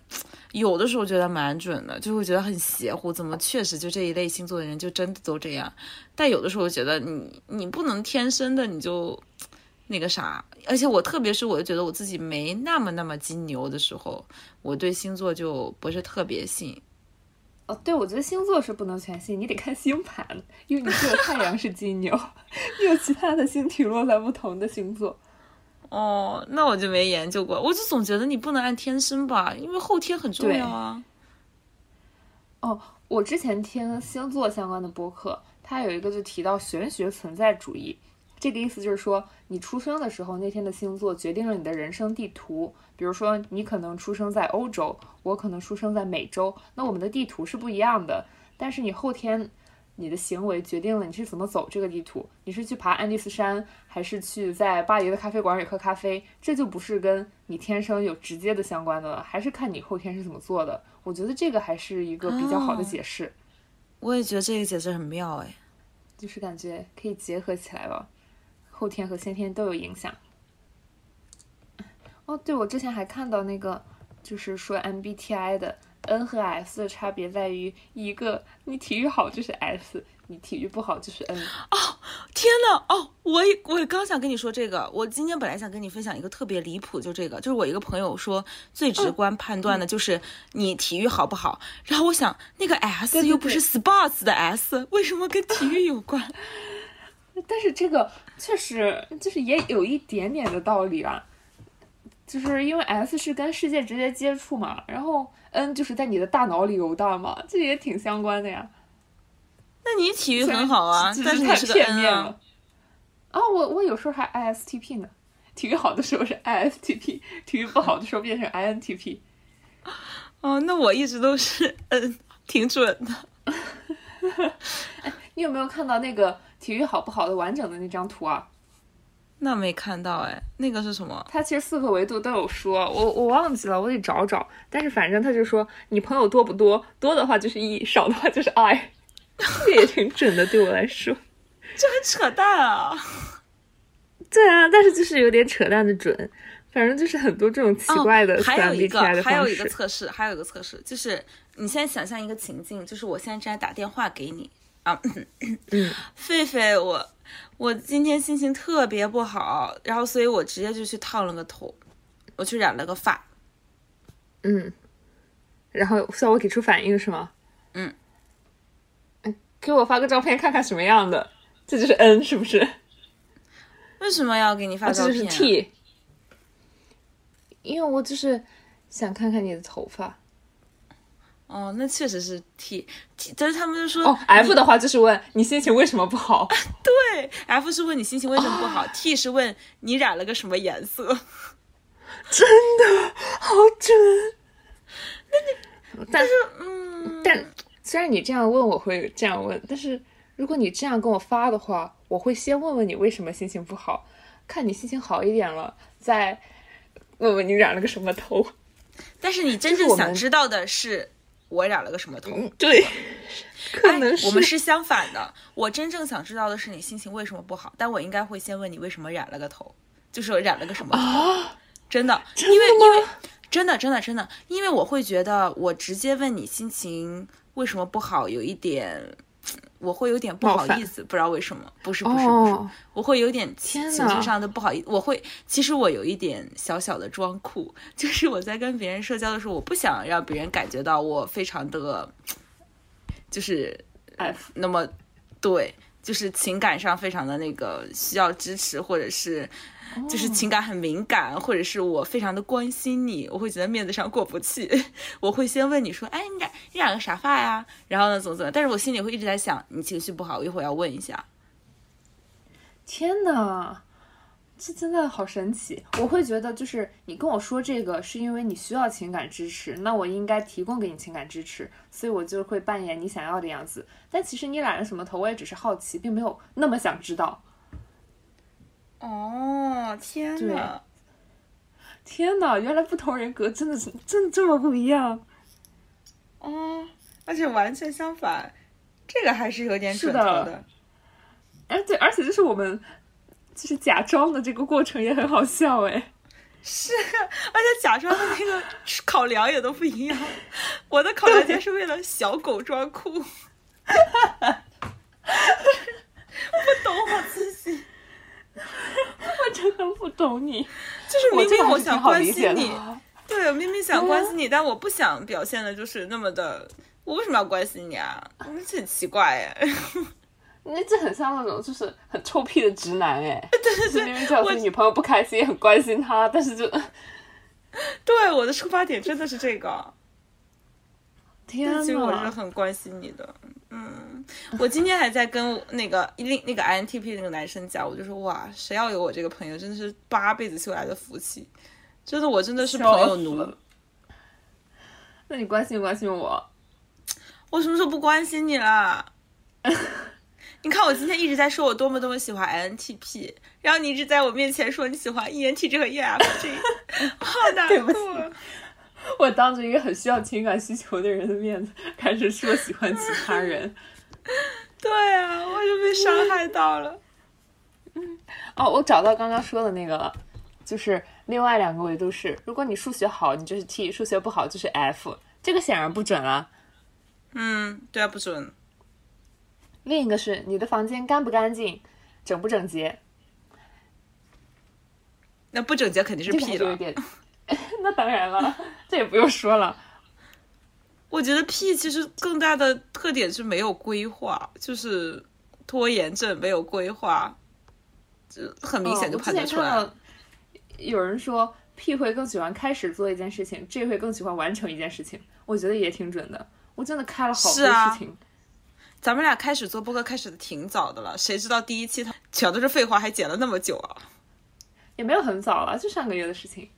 [0.53, 3.13] 有的时候觉得蛮准的，就会觉得很邪乎。
[3.13, 5.73] 怎么确实就这一类星座的人就真的都这样？
[6.15, 9.19] 但有的时候觉得你你不能天生的你就
[9.87, 14.25] 那个啥，而且我特别是我就觉得我自己没那么那么金牛的时候，
[14.63, 16.81] 我对星座就不是特别信。
[17.67, 20.25] 哦，对，我觉得星座是不能全信，你得看星盘，
[20.69, 22.15] 因为你只有太阳是金牛，
[22.79, 25.19] 你有其他的星体落在不同的星座。
[25.89, 31.03] 哦，那我就没研究过，我就总觉得你不能按天生吧，因为后天很重要啊。
[32.61, 37.97] 哦，我之前听星座相关的播客，它有一个就提到玄学存在主义，
[38.39, 42.75] 这个意思就是说，你出生的时候那天的星座决定了你的人生地图。
[42.97, 48.25] 比如说，你可能出生在欧洲，我可能出生在美洲，那我们的地图是不一样的。
[48.57, 49.51] 但是你后天
[49.97, 60.83] 你的行为决定了你是怎么走这个地图，你是去爬安第斯山，还是去在巴黎的咖啡馆里喝咖啡，这就不是跟你天生有直接的相关的了，还是看你后天是怎么做的。
[61.03, 63.33] 我觉得这个还是一个比较好的解释。
[64.01, 65.55] 我也觉得这个解释很妙哎。
[66.19, 68.09] 就是感觉可以结合起来吧，
[68.71, 70.15] 后天和先天都有影响。
[72.25, 73.85] 哦，对，我之前还看到那个，
[74.23, 81.39] 就是说 MBTI 的 N 和 S 的差别在于，一个你体育好就是 S，你体育不好就是 N。
[81.39, 81.79] 哦
[82.35, 88.45] 天呐，哦，我也我也刚想跟你说这个，我今天本来想跟你分享一个特别离谱，就这个，就是我一个朋友说
[88.75, 90.21] 最直观判断的就是
[90.53, 96.23] 你体育好不好，然后我想那个 S 又不是 sports 的 S，为什么跟体育有关？
[97.47, 101.25] 但是这个确实就是也有一点点的道理啦，
[102.27, 108.69] 就是因为 S 是跟世界直接接触嘛，然后 N 就是在你的大脑里游荡嘛，这也挺相关的呀。
[109.85, 112.39] 那你体育很好啊，但是太片面了。。
[113.31, 115.09] 啊，我我有时候还 ISTP 呢，
[115.55, 119.19] 体育好的时候是 ISTP，体育不好的时候变成 INTP。
[120.41, 122.19] 哦，那我一直都是 N，
[122.49, 123.15] 挺准的。
[125.35, 128.49] 你有没有看到那个体育好不好的完整的那张图啊？
[129.39, 131.25] 那没看到哎，那个是什么？
[131.31, 134.49] 他其实四个维度都有说，我我忘记了，我得找找。
[134.71, 138.93] 但是反正他就说，你朋友多不多，多的话就是一少的话就是 I，
[139.37, 141.15] 这也挺准的，对我来说。
[141.77, 142.97] 这很扯淡啊！
[144.31, 146.31] 对啊，但是就是有点扯淡的准，
[146.73, 149.55] 反正就是很多这种奇怪的哦、还有一个还有一。
[149.55, 151.23] 个测试，还有一个测试，就是
[151.57, 154.51] 你现在想象一个情境，就是我现在正在打电话给你
[154.85, 154.99] 啊，
[155.71, 157.07] 嗯， 狒狒，我
[157.57, 161.75] 我今天心情特别不好，然后所以我直接就去烫了个头，
[162.37, 163.27] 我去染了个发，
[164.43, 164.73] 嗯，
[165.73, 167.31] 然后需要我给出反应是吗？
[167.75, 167.95] 嗯
[169.23, 171.31] 哎，给我发个照片看看什么样的，
[171.67, 172.67] 这就是 N 是不是？
[174.01, 175.73] 为什么要给你发啊，这就是照片、啊？T，
[177.63, 178.45] 因为我就是
[178.91, 180.19] 想看看你的头发。
[181.47, 182.87] 哦，那确实是 T
[183.37, 186.49] 但是他们就说哦，F 的话就是问你心情为什么不好。
[186.83, 191.07] 对，F 是问你心情为什么不好、t 是问你染了个什么颜色。
[192.31, 193.97] 真的好准。
[195.31, 196.31] 那你，但是，
[196.61, 200.01] 嗯，但虽然你这样问我会这样问，但是
[200.35, 204.07] 如果你这样跟我发的话，我会先问问你为什么心情不好，
[204.49, 206.41] 看你心情好一点了，再
[207.19, 208.45] 问问你染了个什么头。
[209.21, 211.11] 但是你真正想知道的是
[211.49, 212.31] 我染了个什么头。
[212.35, 212.85] 嗯，对，
[213.73, 215.35] 可能哎、我们是相反的。
[215.55, 219.75] 我真正想知道的是你心情为什么不好，但我应该会先问你为什么染了个头，
[220.11, 221.03] 就是我染了个什么头。
[221.03, 221.57] 啊，
[221.89, 223.09] 真的，真的因为因为吗
[223.51, 229.17] 真的真的真的，因为我会觉得我直接问你心情为什么不好，有一点。
[229.79, 232.71] 我会有点不好意思，不知道为什么，不是不是不是，哦。
[232.93, 234.87] 我会有点情绪上的不好意思。
[234.89, 242.11] 我会，其实我有一点小小的装酷， 就是我在跟别人社交的时候，我不想让别人感觉到我非常的，
[243.31, 243.79] 就是
[244.17, 244.89] F 那么
[245.41, 249.49] 对，就是情感上非常的那个需要支持，或者是
[250.09, 254.71] 就是情感很敏感，或者是我非常的关心你，我会觉得面子上过不去，
[255.21, 257.67] 我会先问你说，哎，你染你染个啥发呀？
[257.89, 258.53] 然后呢，怎么怎么？
[258.53, 261.25] 但是我心里会一直在想，你情绪不好，我一会儿要问一下。
[262.85, 263.79] 天呐，
[264.59, 265.85] 这真的好神奇！
[265.99, 273.87] 我会觉得，就是你跟我说这个，是因为你需要情感支持，那我应该提供给你情感支持，所以我就会扮演你想要的样子。
[274.11, 277.43] 但其实你染了什么头，我也只是好奇，并没有那么想知道。
[279.01, 280.83] 哦，天对哪！
[282.05, 285.27] 天呐，原来不同人格真的是真的这么不一样。
[286.39, 286.87] 哦，
[287.25, 288.55] 而且完全相反，
[289.07, 290.65] 这个还是有点准头的。
[291.69, 292.81] 哎，对，而且就是我们
[293.55, 296.13] 就是假装的这个过程也很好笑哎。
[296.63, 298.63] 是，而且假装的那个
[299.05, 300.19] 考量也都不一样。
[300.89, 303.25] 我的考量就是为了小狗装酷， 不
[306.85, 307.85] 懂我自己，
[309.21, 310.67] 我真的不懂你，
[311.09, 312.73] 就是明明我想关心你，
[313.29, 316.67] 对，我明明想关心你，但我不想表现的就是那么的，
[317.05, 318.23] 我为什么要关心你啊？
[318.67, 319.69] 这很奇怪哎。
[320.69, 326.69] 那这很像那种就是很臭屁的直男哎，对对对，明明知道自己女朋友不开心，也很关心她，但是就
[328.05, 329.95] 对，我的出发点真的是这个。
[331.47, 333.35] 天其实我是，很关心你的，
[333.71, 334.25] 嗯，
[334.59, 341.49] 我今天还在跟那个另那个 INTP 那个男生讲，我就说哇，谁要有我这个朋友，真的是八辈子修来的福气，
[342.05, 343.57] 真的我真的是朋友奴了。
[345.29, 346.45] 那你关心关心我？
[347.51, 349.05] 我什么时候不关心你了？
[350.63, 356.57] 你看我今天一直在说我多么多么喜欢 INTP，然后你一直在我面前说你喜欢 E ENTJ 和 EFJ，
[357.19, 358.33] 好难过。
[359.19, 363.75] 我当着一个很需要情感需求的人的面子，开始说喜欢其他人。
[364.81, 366.99] 对啊，我就被伤害到了。
[367.95, 368.19] 嗯
[368.57, 370.13] 哦，我找到刚刚说的那个了，
[370.65, 375.19] 就是另外两个维度是，如果你数学好，你就是 T；数学不好就是 F。
[375.43, 376.51] 这个显然不准了。
[377.33, 378.53] 嗯，对啊，不准。
[379.85, 381.81] 另一个是你的房间干不干净，
[382.25, 382.99] 整不整洁。
[385.53, 386.59] 那不整洁肯定是 P 了。
[386.59, 386.95] 是有点，
[387.83, 388.57] 那当然了，
[388.89, 389.77] 这也不用说了。
[391.09, 395.25] 我觉得 P 其实更大的特点是没有规划，就是
[395.67, 397.37] 拖延症，没有规划，
[398.29, 399.89] 就很明显就哦判断出来
[400.79, 406.47] 有人说 P 会更喜欢开始做一件事情，J 会更喜欢完成一件事情，我觉得也挺准的。
[406.75, 408.17] 我真的开了好多事情，
[409.01, 413.97] 咱们俩开始做播客开始的挺早的了，谁知道第一期它全都是废话，还剪了那么久啊！
[414.97, 416.69] 也没有很早了，就上个月的事情。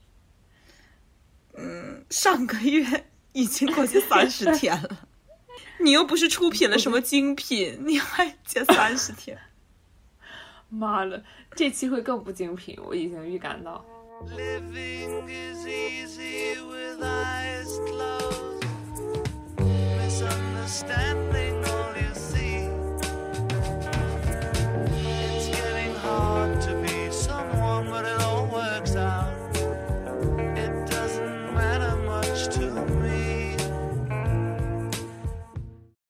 [1.59, 5.07] 嗯上个月已经过去三十天了
[5.81, 9.37] 你又不是出品了什么精品你还减三十天
[10.69, 11.23] 妈的
[11.57, 13.85] 这期会更不精品我已经预感到
[14.37, 18.65] living is easy with eyes closed
[19.97, 22.69] misunderstanding all you see
[24.91, 27.89] it's getting hard to be someone